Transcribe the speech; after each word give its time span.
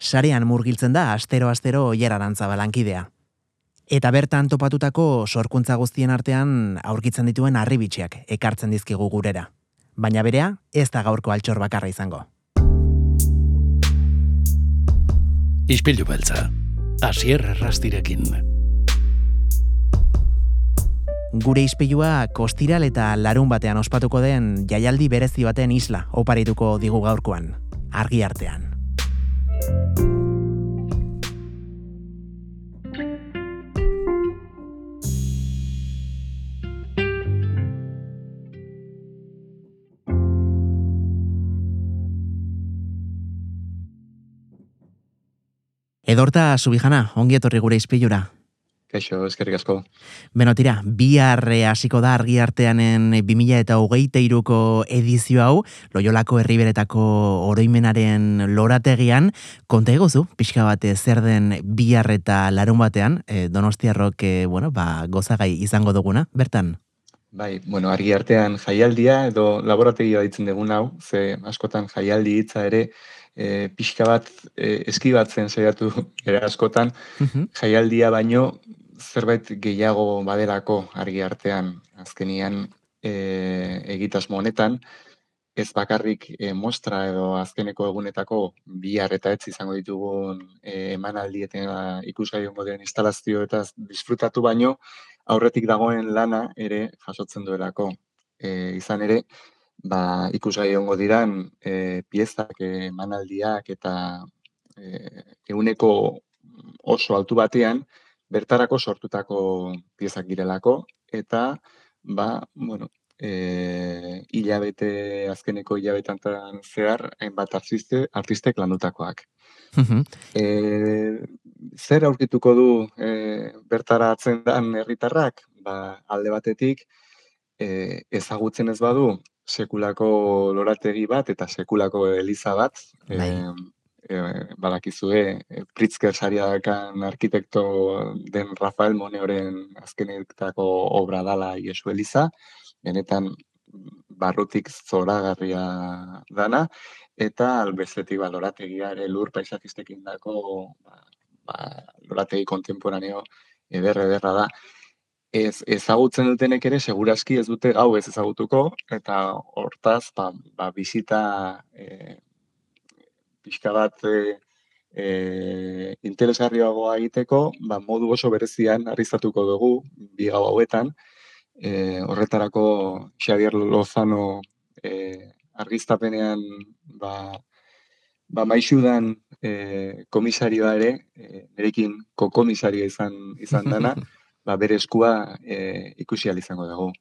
Sarean 0.00 0.46
murgiltzen 0.48 0.94
da 0.96 1.12
astero-astero 1.12 1.84
oierarantza 1.92 2.48
balankidea. 2.48 3.10
Eta 3.90 4.10
bertan 4.14 4.48
topatutako 4.48 5.26
sorkuntza 5.26 5.76
guztien 5.76 6.10
artean 6.10 6.78
aurkitzen 6.82 7.26
dituen 7.28 7.56
arribitxeak 7.56 8.22
ekartzen 8.38 8.70
dizkigu 8.70 9.10
gurera. 9.12 9.50
Baina 9.96 10.22
berea, 10.22 10.54
ez 10.72 10.88
da 10.90 11.02
gaurko 11.02 11.34
altxor 11.34 11.58
bakarra 11.60 11.90
izango. 11.90 12.24
Ispilu 15.68 16.06
beltza, 16.08 16.48
asier 17.02 17.44
errastirekin. 17.52 18.24
Gure 21.44 21.62
ispilua 21.62 22.26
kostiral 22.34 22.82
eta 22.88 23.12
larun 23.16 23.52
batean 23.52 23.78
ospatuko 23.78 24.22
den 24.24 24.66
jaialdi 24.70 25.12
berezi 25.12 25.46
baten 25.46 25.70
isla 25.70 26.06
oparituko 26.10 26.78
digu 26.82 27.04
gaurkoan, 27.04 27.54
argi 27.92 28.24
artean. 28.26 28.69
Edorta 46.10 46.58
Subijana, 46.58 47.12
ongi 47.14 47.36
etorri 47.38 47.60
gure 47.62 47.76
izpilura. 47.78 48.24
Kaixo, 48.90 49.20
eskerrik 49.22 49.54
asko. 49.54 49.76
Beno, 50.34 50.50
tira, 50.58 50.80
bihar 50.82 51.44
eh, 51.54 51.62
hasiko 51.70 52.00
da 52.02 52.16
argi 52.16 52.40
arteanen 52.42 53.12
2000 53.14 53.60
eta 53.62 53.76
hogeita 53.78 54.18
iruko 54.18 54.82
edizio 54.90 55.44
hau, 55.44 55.62
loiolako 55.94 56.40
herriberetako 56.40 57.04
oroimenaren 57.46 58.48
lorategian, 58.56 59.30
konta 59.70 59.94
egozu, 59.94 60.24
pixka 60.36 60.66
bate 60.66 60.96
zer 60.96 61.22
den 61.22 61.52
bihar 61.62 62.10
eta 62.10 62.48
larun 62.50 62.82
batean, 62.82 63.20
e, 63.28 63.46
donostiarrok, 63.48 64.26
e, 64.26 64.46
bueno, 64.50 64.72
ba, 64.74 65.06
gozagai 65.06 65.52
izango 65.62 65.94
duguna, 65.94 66.26
bertan? 66.34 66.74
Bai, 67.30 67.60
bueno, 67.62 67.92
argi 67.94 68.10
artean 68.10 68.58
jaialdia 68.58 69.20
edo 69.30 69.60
laborategia 69.62 70.24
ditzen 70.26 70.50
dugun 70.50 70.74
hau, 70.74 70.96
ze 70.98 71.38
askotan 71.46 71.86
jaialdi 71.94 72.40
hitza 72.40 72.66
ere, 72.66 72.88
e, 73.36 73.68
pixka 73.70 74.08
bat 74.08 74.26
e, 74.56 74.82
eskibatzen 74.90 75.46
saiatu 75.46 75.92
era 76.26 76.42
askotan, 76.50 76.90
jaialdia 77.54 78.10
baino 78.10 78.48
zerbait 79.00 79.52
gehiago 79.64 80.22
baderako 80.24 80.84
argi 80.94 81.22
artean 81.22 81.74
azkenian 82.04 82.62
e, 83.02 83.12
egitasmo 83.96 84.38
honetan, 84.38 84.78
ez 85.56 85.72
bakarrik 85.74 86.28
e, 86.38 86.52
mostra 86.54 87.00
edo 87.10 87.34
azkeneko 87.36 87.88
egunetako 87.90 88.40
bihar 88.84 89.12
eta 89.16 89.32
ez 89.34 89.48
izango 89.50 89.74
ditugun 89.76 90.40
e, 90.62 90.94
emanaldi 90.94 91.44
eta 91.48 92.00
ikusgai 92.12 92.44
den 92.66 92.80
instalazio 92.80 93.42
eta 93.42 93.64
disfrutatu 93.76 94.42
baino, 94.42 94.76
aurretik 95.26 95.66
dagoen 95.66 96.12
lana 96.14 96.48
ere 96.56 96.90
jasotzen 97.06 97.44
duelako. 97.44 97.90
E, 98.38 98.76
izan 98.76 99.02
ere, 99.02 99.22
ba, 99.84 100.30
ikusgai 100.32 100.74
ongo 100.76 100.96
diran 100.96 101.50
e, 101.60 102.02
piezak, 102.08 102.60
emanaldiak 102.60 103.70
eta 103.70 103.94
e, 104.76 105.24
eguneko 105.48 105.90
oso 106.94 107.16
altu 107.16 107.34
batean 107.34 107.84
bertarako 108.30 108.78
sortutako 108.78 109.40
piezak 109.98 110.26
girelako 110.26 110.84
eta 111.12 111.58
ba, 112.02 112.40
bueno, 112.54 112.88
e, 113.20 114.24
hilabete, 114.32 115.28
azkeneko 115.28 115.76
hilabetantan 115.76 116.62
zehar, 116.64 117.10
hainbat 117.20 117.54
artiste, 117.58 118.06
artistek 118.12 118.58
landutakoak. 118.58 119.26
e, 120.34 120.44
zer 121.76 122.06
aurkituko 122.08 122.54
du 122.58 122.70
e, 122.96 123.10
bertara 123.70 124.12
atzen 124.16 124.42
dan 124.46 124.72
herritarrak? 124.80 125.44
Ba, 125.60 126.00
alde 126.08 126.32
batetik, 126.32 126.86
e, 127.60 128.00
ezagutzen 128.10 128.72
ez 128.72 128.78
badu, 128.80 129.12
sekulako 129.50 130.08
lorategi 130.56 131.04
bat 131.10 131.28
eta 131.34 131.48
sekulako 131.48 132.06
eliza 132.14 132.54
bat. 132.56 132.80
Bai. 133.08 133.34
E, 134.10 134.20
badakizue, 134.58 135.20
Pritzker 135.76 136.16
sariakan 136.16 137.04
arkitekto 137.06 137.62
den 138.34 138.48
Rafael 138.58 138.96
Moneoren 138.98 139.60
azkenetako 139.78 140.64
obra 140.98 141.20
dala 141.22 141.52
Iesu 141.62 141.92
Eliza, 141.92 142.24
benetan 142.82 143.28
barrutik 144.20 144.68
zoragarria 144.70 145.62
dana, 146.36 146.64
eta 147.26 147.50
albezetik 147.62 148.18
ba, 148.18 148.30
lorategia 148.34 148.90
ere 148.96 149.06
lur 149.08 149.30
paisakistekin 149.34 150.02
dako 150.04 150.34
ba, 150.82 150.98
ba, 151.46 151.70
lorategi 152.08 152.48
kontemporaneo 152.48 153.22
eder 153.80 154.02
ederra 154.08 154.32
da. 154.40 154.48
Ez 155.30 155.62
ezagutzen 155.78 156.32
dutenek 156.32 156.64
ere 156.66 156.80
segurazki 156.80 157.38
ez 157.38 157.46
dute 157.46 157.70
gau 157.76 157.94
ez 157.94 158.08
ezagutuko 158.10 158.64
eta 158.90 159.20
hortaz 159.54 160.10
ba, 160.16 160.32
ba 160.58 160.72
bisita 160.74 161.20
e, 161.70 162.18
pixka 163.42 163.72
bat 163.72 164.04
e, 164.04 164.38
e, 164.92 165.94
interesgarriagoa 166.02 166.96
egiteko 166.98 167.50
ba, 167.68 167.80
modu 167.80 168.10
oso 168.12 168.30
berezian 168.30 168.88
arrizatuko 168.88 169.46
dugu 169.48 169.72
bi 169.96 170.30
gau 170.32 170.44
hauetan 170.48 170.92
e, 171.54 172.00
horretarako 172.00 172.64
Xavier 173.18 173.54
Lozano 173.54 174.40
e, 174.82 175.32
argiztapenean 175.54 176.40
ba, 177.00 177.36
ba 178.28 178.44
maixudan 178.44 179.12
e, 179.42 180.06
komisarioa 180.10 180.74
ere 180.78 180.90
e, 181.14 181.46
berekin 181.56 181.98
kokomisaria 182.14 182.86
izan, 182.86 183.14
izan 183.38 183.68
dana 183.70 183.94
ba, 184.46 184.56
bere 184.56 184.80
eskua 184.80 185.36
e, 185.44 185.94
ikusi 185.98 186.30
izango 186.30 186.66
dago. 186.66 186.92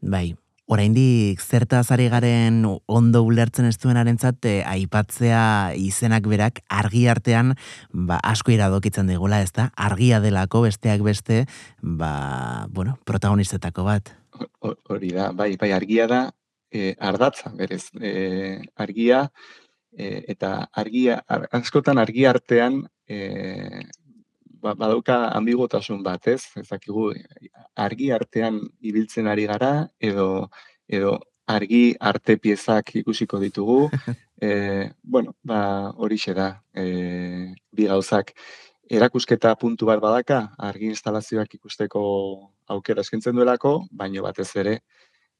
Bai, 0.00 0.34
oraindik 0.68 1.40
zerta 1.40 1.80
ari 1.94 2.08
garen 2.12 2.60
ondo 2.86 3.22
ulertzen 3.24 3.66
ez 3.68 3.76
duenarentzat 3.80 4.44
e, 4.44 4.54
aipatzea 4.68 5.72
izenak 5.80 6.28
berak 6.28 6.60
argi 6.68 7.06
artean 7.08 7.54
ba, 7.90 8.18
asko 8.22 8.52
iradokitzen 8.52 9.08
digula, 9.08 9.40
ez 9.40 9.52
da? 9.56 9.70
Argia 9.76 10.20
delako 10.20 10.62
besteak 10.66 11.02
beste, 11.02 11.46
ba, 11.80 12.66
bueno, 12.68 12.98
protagonistetako 13.08 13.86
bat. 13.88 14.12
Hori 14.60 15.14
da, 15.14 15.32
bai, 15.32 15.54
bai, 15.56 15.72
argia 15.72 16.06
da, 16.06 16.20
e, 16.70 16.92
ardatza, 17.00 17.50
berez, 17.56 17.88
e, 18.00 18.60
argia, 18.76 19.24
e, 19.96 20.24
eta 20.34 20.68
argia, 20.76 21.22
askotan 21.50 21.98
argi 21.98 22.28
artean, 22.28 22.84
e, 23.08 23.88
ba, 24.62 24.74
badauka 24.74 25.18
ambigotasun 25.38 26.02
bat, 26.02 26.28
ez? 26.28 26.42
Ezakigu 26.60 27.10
argi 27.76 28.12
artean 28.12 28.60
ibiltzen 28.80 29.28
ari 29.28 29.46
gara 29.50 29.72
edo 30.00 30.48
edo 30.88 31.18
argi 31.48 31.96
arte 32.00 32.36
piezak 32.36 32.96
ikusiko 33.02 33.40
ditugu. 33.44 33.82
E, 34.40 34.92
bueno, 35.02 35.32
ba 35.42 35.90
hori 35.98 36.14
da. 36.30 36.62
E, 36.72 37.52
bi 37.74 37.88
gauzak 37.90 38.30
erakusketa 38.88 39.56
puntu 39.58 39.86
bat 39.86 39.98
badaka, 39.98 40.54
argi 40.56 40.86
instalazioak 40.94 41.54
ikusteko 41.54 42.02
aukera 42.68 43.00
eskentzen 43.00 43.34
duelako, 43.34 43.88
baino 43.90 44.22
batez 44.22 44.54
ere 44.54 44.76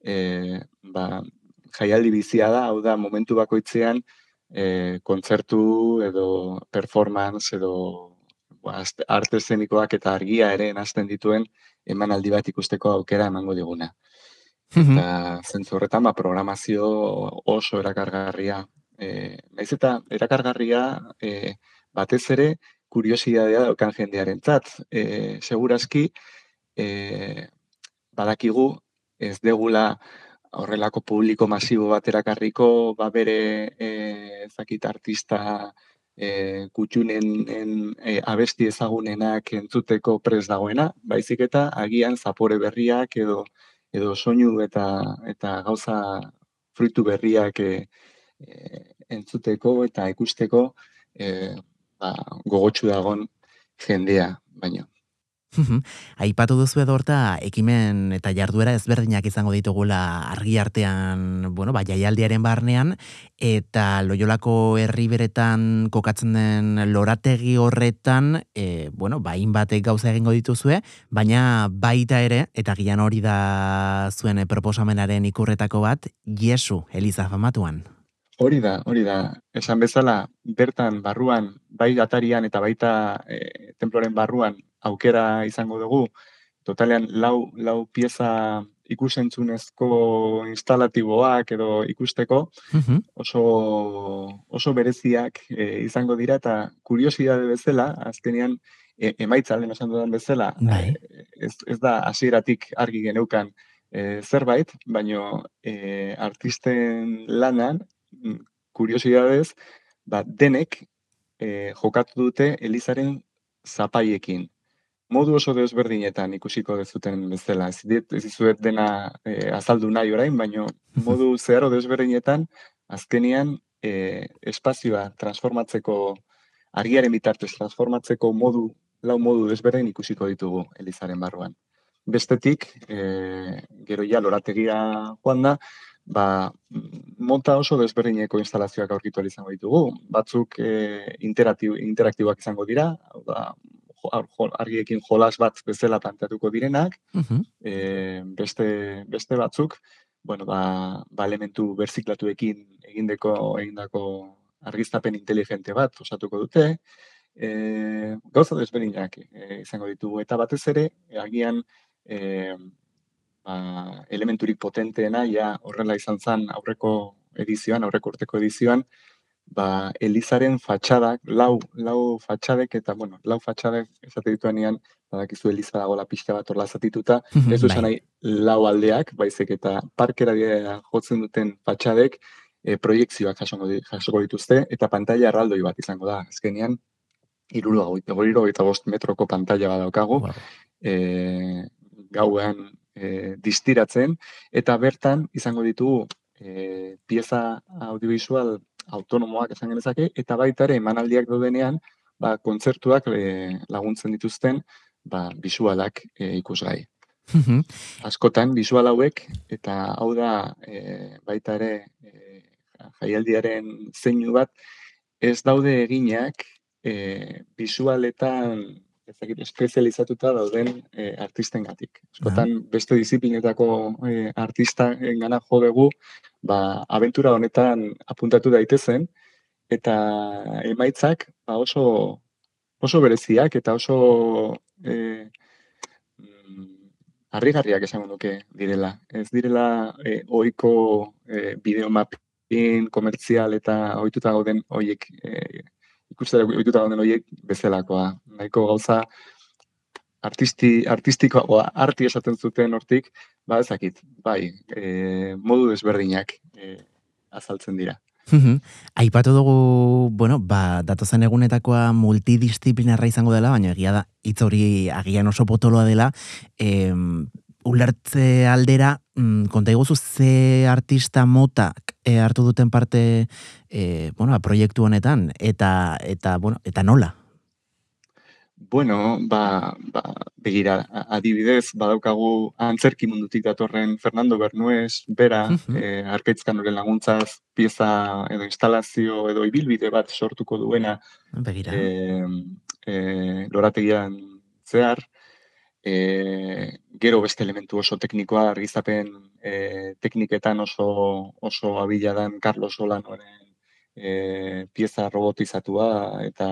e, 0.01 0.61
ba, 0.83 1.23
jaialdi 1.79 2.11
bizia 2.11 2.51
da, 2.51 2.67
hau 2.69 2.81
da 2.83 2.97
momentu 2.97 3.37
bakoitzean 3.39 4.01
e, 4.51 4.99
kontzertu 5.05 6.03
edo 6.07 6.59
performance 6.71 7.57
edo 7.57 8.08
ba, 8.69 8.85
arte 9.17 9.41
zenikoak 9.41 9.99
eta 9.99 10.15
argia 10.15 10.53
ere 10.57 10.71
hasten 10.77 11.09
dituen 11.09 11.47
emanaldi 11.97 12.31
bat 12.35 12.49
ikusteko 12.53 12.93
aukera 12.93 13.29
emango 13.33 13.57
diguna. 13.57 13.91
Eta 14.77 15.41
zentzu 15.49 15.77
horretan, 15.77 16.05
ba, 16.05 16.13
programazio 16.13 16.89
oso 17.57 17.81
erakargarria. 17.81 18.61
E, 18.99 19.39
naiz 19.57 19.71
eta 19.73 19.95
erakargarria 20.11 20.83
e, 21.23 21.55
batez 21.95 22.25
ere 22.35 22.49
kuriosidadea 22.93 23.65
daukan 23.69 23.95
jendearen 23.97 24.41
tzat. 24.41 24.69
E, 24.91 25.39
segurazki, 25.41 26.09
e, 26.77 27.49
badakigu 28.13 28.71
ez 29.19 29.39
degula 29.41 29.93
horrelako 30.59 31.03
publiko 31.05 31.47
masibo 31.49 31.89
bat 31.93 32.09
erakarriko, 32.09 32.95
ba 32.99 33.11
bere 33.15 33.39
e, 33.79 34.49
zakit 34.49 34.85
artista 34.89 35.73
e, 36.19 36.69
kutxunen 36.75 37.95
e, 37.99 38.19
abesti 38.21 38.67
ezagunenak 38.73 39.53
entzuteko 39.61 40.19
pres 40.19 40.47
dagoena, 40.51 40.91
baizik 41.03 41.47
eta 41.47 41.69
agian 41.85 42.17
zapore 42.17 42.59
berriak 42.59 43.17
edo 43.17 43.45
edo 43.95 44.15
soinu 44.15 44.59
eta 44.61 44.85
eta 45.33 45.63
gauza 45.63 45.97
fruitu 46.77 47.05
berriak 47.07 47.61
e, 47.61 47.73
e, 48.43 48.85
entzuteko 49.09 49.85
eta 49.87 50.09
ikusteko 50.13 50.63
e, 51.15 51.55
ba, 52.01 52.13
gogotsu 52.45 52.91
dagon 52.91 53.27
jendea 53.87 54.35
baino. 54.51 54.87
Aipatu 56.23 56.57
duzu 56.59 56.83
edorta 56.83 57.39
ekimen 57.45 58.13
eta 58.17 58.33
jarduera 58.37 58.75
ezberdinak 58.77 59.27
izango 59.27 59.53
ditugula 59.55 60.01
argi 60.33 60.59
artean, 60.61 61.55
bueno, 61.55 61.73
ba, 61.73 61.83
jaialdiaren 61.89 62.45
barnean, 62.45 62.95
eta 63.39 64.03
loiolako 64.07 64.77
herri 64.79 65.09
beretan 65.09 65.89
kokatzen 65.95 66.37
den 66.37 66.93
lorategi 66.93 67.57
horretan, 67.57 68.43
e, 68.55 68.91
bueno, 68.93 69.21
bain 69.25 69.53
batek 69.53 69.85
gauza 69.91 70.11
egingo 70.13 70.37
dituzue, 70.37 70.83
baina 71.11 71.69
baita 71.71 72.23
ere, 72.23 72.47
eta 72.55 72.77
gian 72.79 73.01
hori 73.01 73.23
da 73.25 74.11
zuen 74.13 74.45
proposamenaren 74.49 75.25
ikurretako 75.33 75.83
bat, 75.85 76.11
Jesu, 76.25 76.85
Eliza 76.93 77.29
famatuan. 77.29 77.85
Hori 78.39 78.61
da, 78.63 78.77
hori 78.87 79.03
da. 79.03 79.35
Esan 79.51 79.81
bezala, 79.83 80.29
bertan 80.45 81.01
barruan, 81.03 81.57
bai 81.69 81.97
atarian 81.99 82.45
eta 82.47 82.61
baita 82.63 82.93
e, 83.27 83.75
temploren 83.83 84.15
barruan 84.15 84.55
aukera 84.81 85.45
izango 85.47 85.79
dugu, 85.81 86.07
totalean 86.65 87.07
lau, 87.11 87.51
lau 87.57 87.87
pieza 87.87 88.65
ikusentzunezko 88.89 89.89
instalatiboak 90.49 91.53
edo 91.57 91.69
ikusteko 91.93 92.41
oso, 93.23 93.43
oso 94.49 94.75
bereziak 94.77 95.43
e, 95.51 95.85
izango 95.85 96.17
dira 96.17 96.39
eta 96.41 96.57
kuriosidade 96.83 97.47
bezala, 97.51 97.91
azkenean 98.11 98.57
e, 98.97 99.15
emaitza 99.19 99.57
lehen 99.57 99.75
esan 99.77 99.93
dudan 99.93 100.13
bezala, 100.15 100.53
bai. 100.61 100.95
e, 100.95 101.27
ez, 101.49 101.55
ez 101.67 101.79
da 101.81 101.99
hasieratik 102.09 102.71
argi 102.77 103.05
geneukan 103.09 103.53
e, 103.91 104.21
zerbait, 104.23 104.73
baino 104.87 105.45
e, 105.63 106.15
artisten 106.17 107.27
lanan, 107.29 107.83
mm, 108.13 108.41
kuriosidadez, 108.73 109.53
ba, 110.09 110.23
denek 110.25 110.83
e, 111.39 111.75
jokatu 111.77 112.29
dute 112.29 112.55
Elizaren 112.61 113.19
zapaiekin 113.69 114.49
modu 115.09 115.35
oso 115.35 115.55
desberdinetan 115.57 116.35
ikusiko 116.37 116.77
dezuten 116.77 117.25
bezala. 117.31 117.69
Ez 117.69 118.23
dizuet 118.23 118.61
dena 118.61 118.89
e, 119.25 119.51
azaldu 119.55 119.91
nahi 119.91 120.13
orain, 120.13 120.37
baino 120.37 120.67
modu 121.05 121.35
zeharo 121.39 121.71
desberdinetan 121.73 122.47
azkenian 122.89 123.57
e, 123.83 124.29
espazioa 124.43 125.09
transformatzeko 125.19 125.97
argiaren 126.79 127.13
bitartez 127.13 127.55
transformatzeko 127.57 128.33
modu 128.33 128.69
lau 129.03 129.19
modu 129.23 129.49
desberdin 129.49 129.89
ikusiko 129.93 130.29
ditugu 130.29 130.65
Elizaren 130.79 131.21
barruan. 131.21 131.55
Bestetik, 132.09 132.67
e, 132.89 133.63
gero 133.89 134.05
ja 134.09 134.21
lorategia 134.21 134.79
joan 135.23 135.43
da, 135.45 135.55
ba, 136.05 136.25
monta 137.19 137.57
oso 137.61 137.77
desberdineko 137.81 138.41
instalazioak 138.41 138.93
aurkitu 138.93 139.25
izango 139.29 139.53
ditugu. 139.53 139.83
Batzuk 140.11 140.59
e, 140.59 141.17
interaktiboak 141.21 142.41
izango 142.41 142.65
dira, 142.69 142.91
da, 143.27 143.53
argiekin 144.59 145.01
jolas 145.09 145.37
bat 145.39 145.61
bezala 145.67 146.01
planteatuko 146.01 146.51
direnak, 146.51 146.99
e, 147.65 148.23
beste, 148.39 149.05
beste 149.09 149.37
batzuk, 149.37 149.79
bueno, 150.23 150.45
ba, 150.45 151.05
ba 151.11 151.27
elementu 151.27 151.75
berziklatuekin 151.77 152.65
egindeko 152.91 153.59
egindako 153.61 154.03
argiztapen 154.69 155.15
inteligente 155.15 155.73
bat 155.73 155.95
osatuko 156.01 156.43
dute, 156.45 156.67
e, 157.35 158.17
gauza 158.35 158.57
desberdinak 158.59 159.19
e, 159.23 159.61
izango 159.63 159.87
ditugu, 159.87 160.21
eta 160.21 160.37
batez 160.37 160.63
ere, 160.73 160.89
agian 161.23 161.63
e, 162.05 162.57
ba, 163.45 164.05
elementurik 164.11 164.59
potenteena, 164.59 165.25
ja 165.31 165.55
horrela 165.63 165.97
izan 165.97 166.19
zen 166.19 166.49
aurreko 166.55 166.93
edizioan, 167.39 167.85
aurreko 167.87 168.15
urteko 168.15 168.41
edizioan, 168.43 168.85
ba, 169.55 169.93
Elizaren 170.01 170.59
fatxadak, 170.63 171.21
lau, 171.25 171.59
lau 171.75 172.19
fatxadek, 172.23 172.75
eta, 172.81 172.95
bueno, 172.95 173.21
lau 173.25 173.39
fatxadek 173.41 173.89
esate 174.07 174.35
dituanean, 174.35 174.79
badakizu 175.11 175.51
Eliza 175.51 175.79
dagoela 175.79 176.05
pixka 176.09 176.35
bat 176.37 176.51
orla 176.53 176.67
zatituta, 176.67 177.21
ez 177.35 177.61
duzen 177.63 177.83
bai. 177.83 177.85
nahi 177.87 178.43
lau 178.49 178.67
aldeak, 178.69 179.15
baizek 179.17 179.55
eta 179.57 179.79
parkera 179.97 180.35
jotzen 180.93 181.25
duten 181.25 181.55
fatxadek, 181.65 182.19
e, 182.63 182.77
proiektzioak 182.77 183.39
jasongo, 183.41 183.71
jasoko 183.91 184.21
dituzte, 184.25 184.65
eta 184.71 184.89
pantalla 184.93 185.31
erraldoi 185.33 185.61
bat 185.65 185.79
izango 185.81 186.09
da, 186.09 186.21
azkenean, 186.29 186.77
iruro 187.57 188.47
eta 188.49 188.65
bost 188.65 188.87
metroko 188.87 189.27
pantalla 189.27 189.69
bat 189.73 189.85
daukagu, 189.87 190.21
wow. 190.27 190.33
e, 190.83 191.65
gauean 192.13 192.67
e, 192.95 193.37
distiratzen, 193.41 194.17
eta 194.53 194.77
bertan 194.77 195.29
izango 195.33 195.65
ditugu 195.65 196.07
e, 196.41 196.97
pieza 197.07 197.63
audiovisual 197.81 198.59
autonomoak 198.93 199.53
esan 199.55 199.73
genezake, 199.73 200.11
eta 200.17 200.37
baita 200.37 200.69
ere 200.69 200.79
emanaldiak 200.81 201.29
daudenean, 201.29 201.79
ba, 202.21 202.37
kontzertuak 202.39 203.11
e, 203.15 203.25
laguntzen 203.71 204.15
dituzten 204.17 204.63
ba, 205.05 205.29
bisualak 205.43 206.03
e, 206.19 206.37
ikusgai. 206.39 206.81
Askotan, 208.09 208.55
bisual 208.57 208.89
hauek, 208.89 209.27
eta 209.53 209.79
hau 210.01 210.13
da 210.17 210.33
e, 210.65 211.19
baita 211.29 211.59
ere 211.59 211.73
e, 212.03 212.43
jaialdiaren 213.01 213.71
zeinu 213.93 214.33
bat, 214.37 214.51
ez 215.21 215.41
daude 215.45 215.75
eginak 215.85 216.47
e, 216.85 217.45
bisualetan 217.59 218.63
ezagite 219.09 219.45
espezializatuta 219.47 220.33
dauden 220.37 220.71
e, 220.93 221.11
artisten 221.21 221.65
gatik. 221.65 222.01
Eskotan, 222.13 222.55
beste 222.73 222.97
disiplinetako 222.99 223.69
e, 224.09 224.33
artista 224.37 224.91
engana 224.93 225.41
jo 225.41 225.63
dugu, 225.65 225.89
ba, 226.43 226.85
aventura 226.89 227.33
honetan 227.35 227.89
apuntatu 228.07 228.51
daitezen, 228.51 229.07
eta 229.71 229.95
emaitzak 230.65 231.29
ba, 231.47 231.59
oso, 231.59 232.21
oso 232.81 233.01
bereziak 233.05 233.59
eta 233.61 233.75
oso 233.77 233.99
e, 234.85 235.29
mm, 236.19 236.69
harrigarriak 237.37 237.85
esango 237.85 238.07
nuke 238.07 238.39
direla. 238.55 238.95
Ez 239.09 239.29
direla 239.31 239.95
e, 240.05 240.23
oiko 240.29 240.73
e, 241.29 241.57
bideomapin 241.63 242.89
komertzial 242.91 243.59
eta 243.59 243.99
ohituta 244.01 244.33
gauden 244.33 244.63
hoiek 244.69 245.11
e, 245.23 245.65
ikustera 246.15 246.47
ohituta 246.49 246.85
gauden 246.85 247.05
hoiek 247.05 247.27
bezalakoa. 247.45 248.13
Nahiko 248.39 248.67
gauza 248.71 249.03
artisti, 250.23 250.85
artistikoa, 250.89 251.69
arti 251.75 252.09
esaten 252.09 252.37
zuten 252.37 252.75
hortik, 252.75 253.13
ba 253.49 253.63
ezakit, 253.65 254.03
bai, 254.25 254.53
e, 254.69 255.35
modu 255.41 255.71
desberdinak 255.73 256.37
e, 256.55 256.77
azaltzen 257.33 257.81
dira. 257.81 257.97
Aipatu 258.95 259.33
dugu, 259.33 260.11
bueno, 260.13 260.37
ba, 260.39 260.83
datozen 260.85 261.25
egunetakoa 261.25 261.95
multidisciplinarra 261.97 263.09
izango 263.09 263.33
dela, 263.33 263.55
baina 263.55 263.73
egia 263.73 263.95
da, 263.95 264.03
hitz 264.23 264.43
hori 264.45 264.91
agian 264.93 265.31
oso 265.33 265.47
potoloa 265.49 265.87
dela, 265.89 266.11
e, 266.61 266.93
ulertze 267.69 268.47
aldera, 268.49 268.99
mm, 269.17 269.49
konta 269.53 269.73
iguzu 269.73 269.97
ze 269.97 270.67
artista 270.69 271.25
mota 271.27 271.73
e, 272.05 272.19
hartu 272.21 272.45
duten 272.45 272.71
parte 272.71 273.29
e, 273.71 274.13
bueno, 274.17 274.35
a 274.35 274.41
proiektu 274.41 274.85
honetan, 274.85 275.33
eta, 275.39 275.97
eta, 276.05 276.37
bueno, 276.37 276.61
eta 276.65 276.83
nola? 276.83 277.15
Bueno, 278.71 279.19
ba, 279.21 279.75
ba, 279.93 280.03
begira, 280.37 280.75
adibidez, 281.09 281.71
badaukagu 281.75 282.53
antzerki 282.61 283.07
mundutik 283.09 283.45
datorren 283.47 283.97
Fernando 283.99 284.37
Bernuez, 284.37 285.05
bera, 285.09 285.47
eh, 285.75 286.05
arkaitzkan 286.05 286.61
horren 286.61 286.77
laguntzaz, 286.77 287.41
pieza 287.57 288.27
edo 288.29 288.45
instalazio 288.45 289.29
edo 289.33 289.47
ibilbide 289.49 289.89
bat 289.95 290.13
sortuko 290.13 290.59
duena 290.61 290.99
begira. 291.33 291.73
Eh, 291.73 292.27
eh, 292.87 293.47
lorategian 293.51 294.19
zehar, 294.69 295.01
eh, 295.83 296.79
gero 297.01 297.23
beste 297.25 297.45
elementu 297.45 297.81
oso 297.81 297.97
teknikoa, 297.97 298.51
argizapen 298.51 299.15
eh, 299.41 299.95
tekniketan 300.01 300.61
oso, 300.61 301.35
oso 301.41 301.79
abila 301.81 302.13
dan 302.13 302.39
Carlos 302.39 302.77
Solanoren 302.77 303.48
e, 303.99 304.67
pieza 304.73 305.09
robotizatua 305.11 305.89
eta 306.27 306.49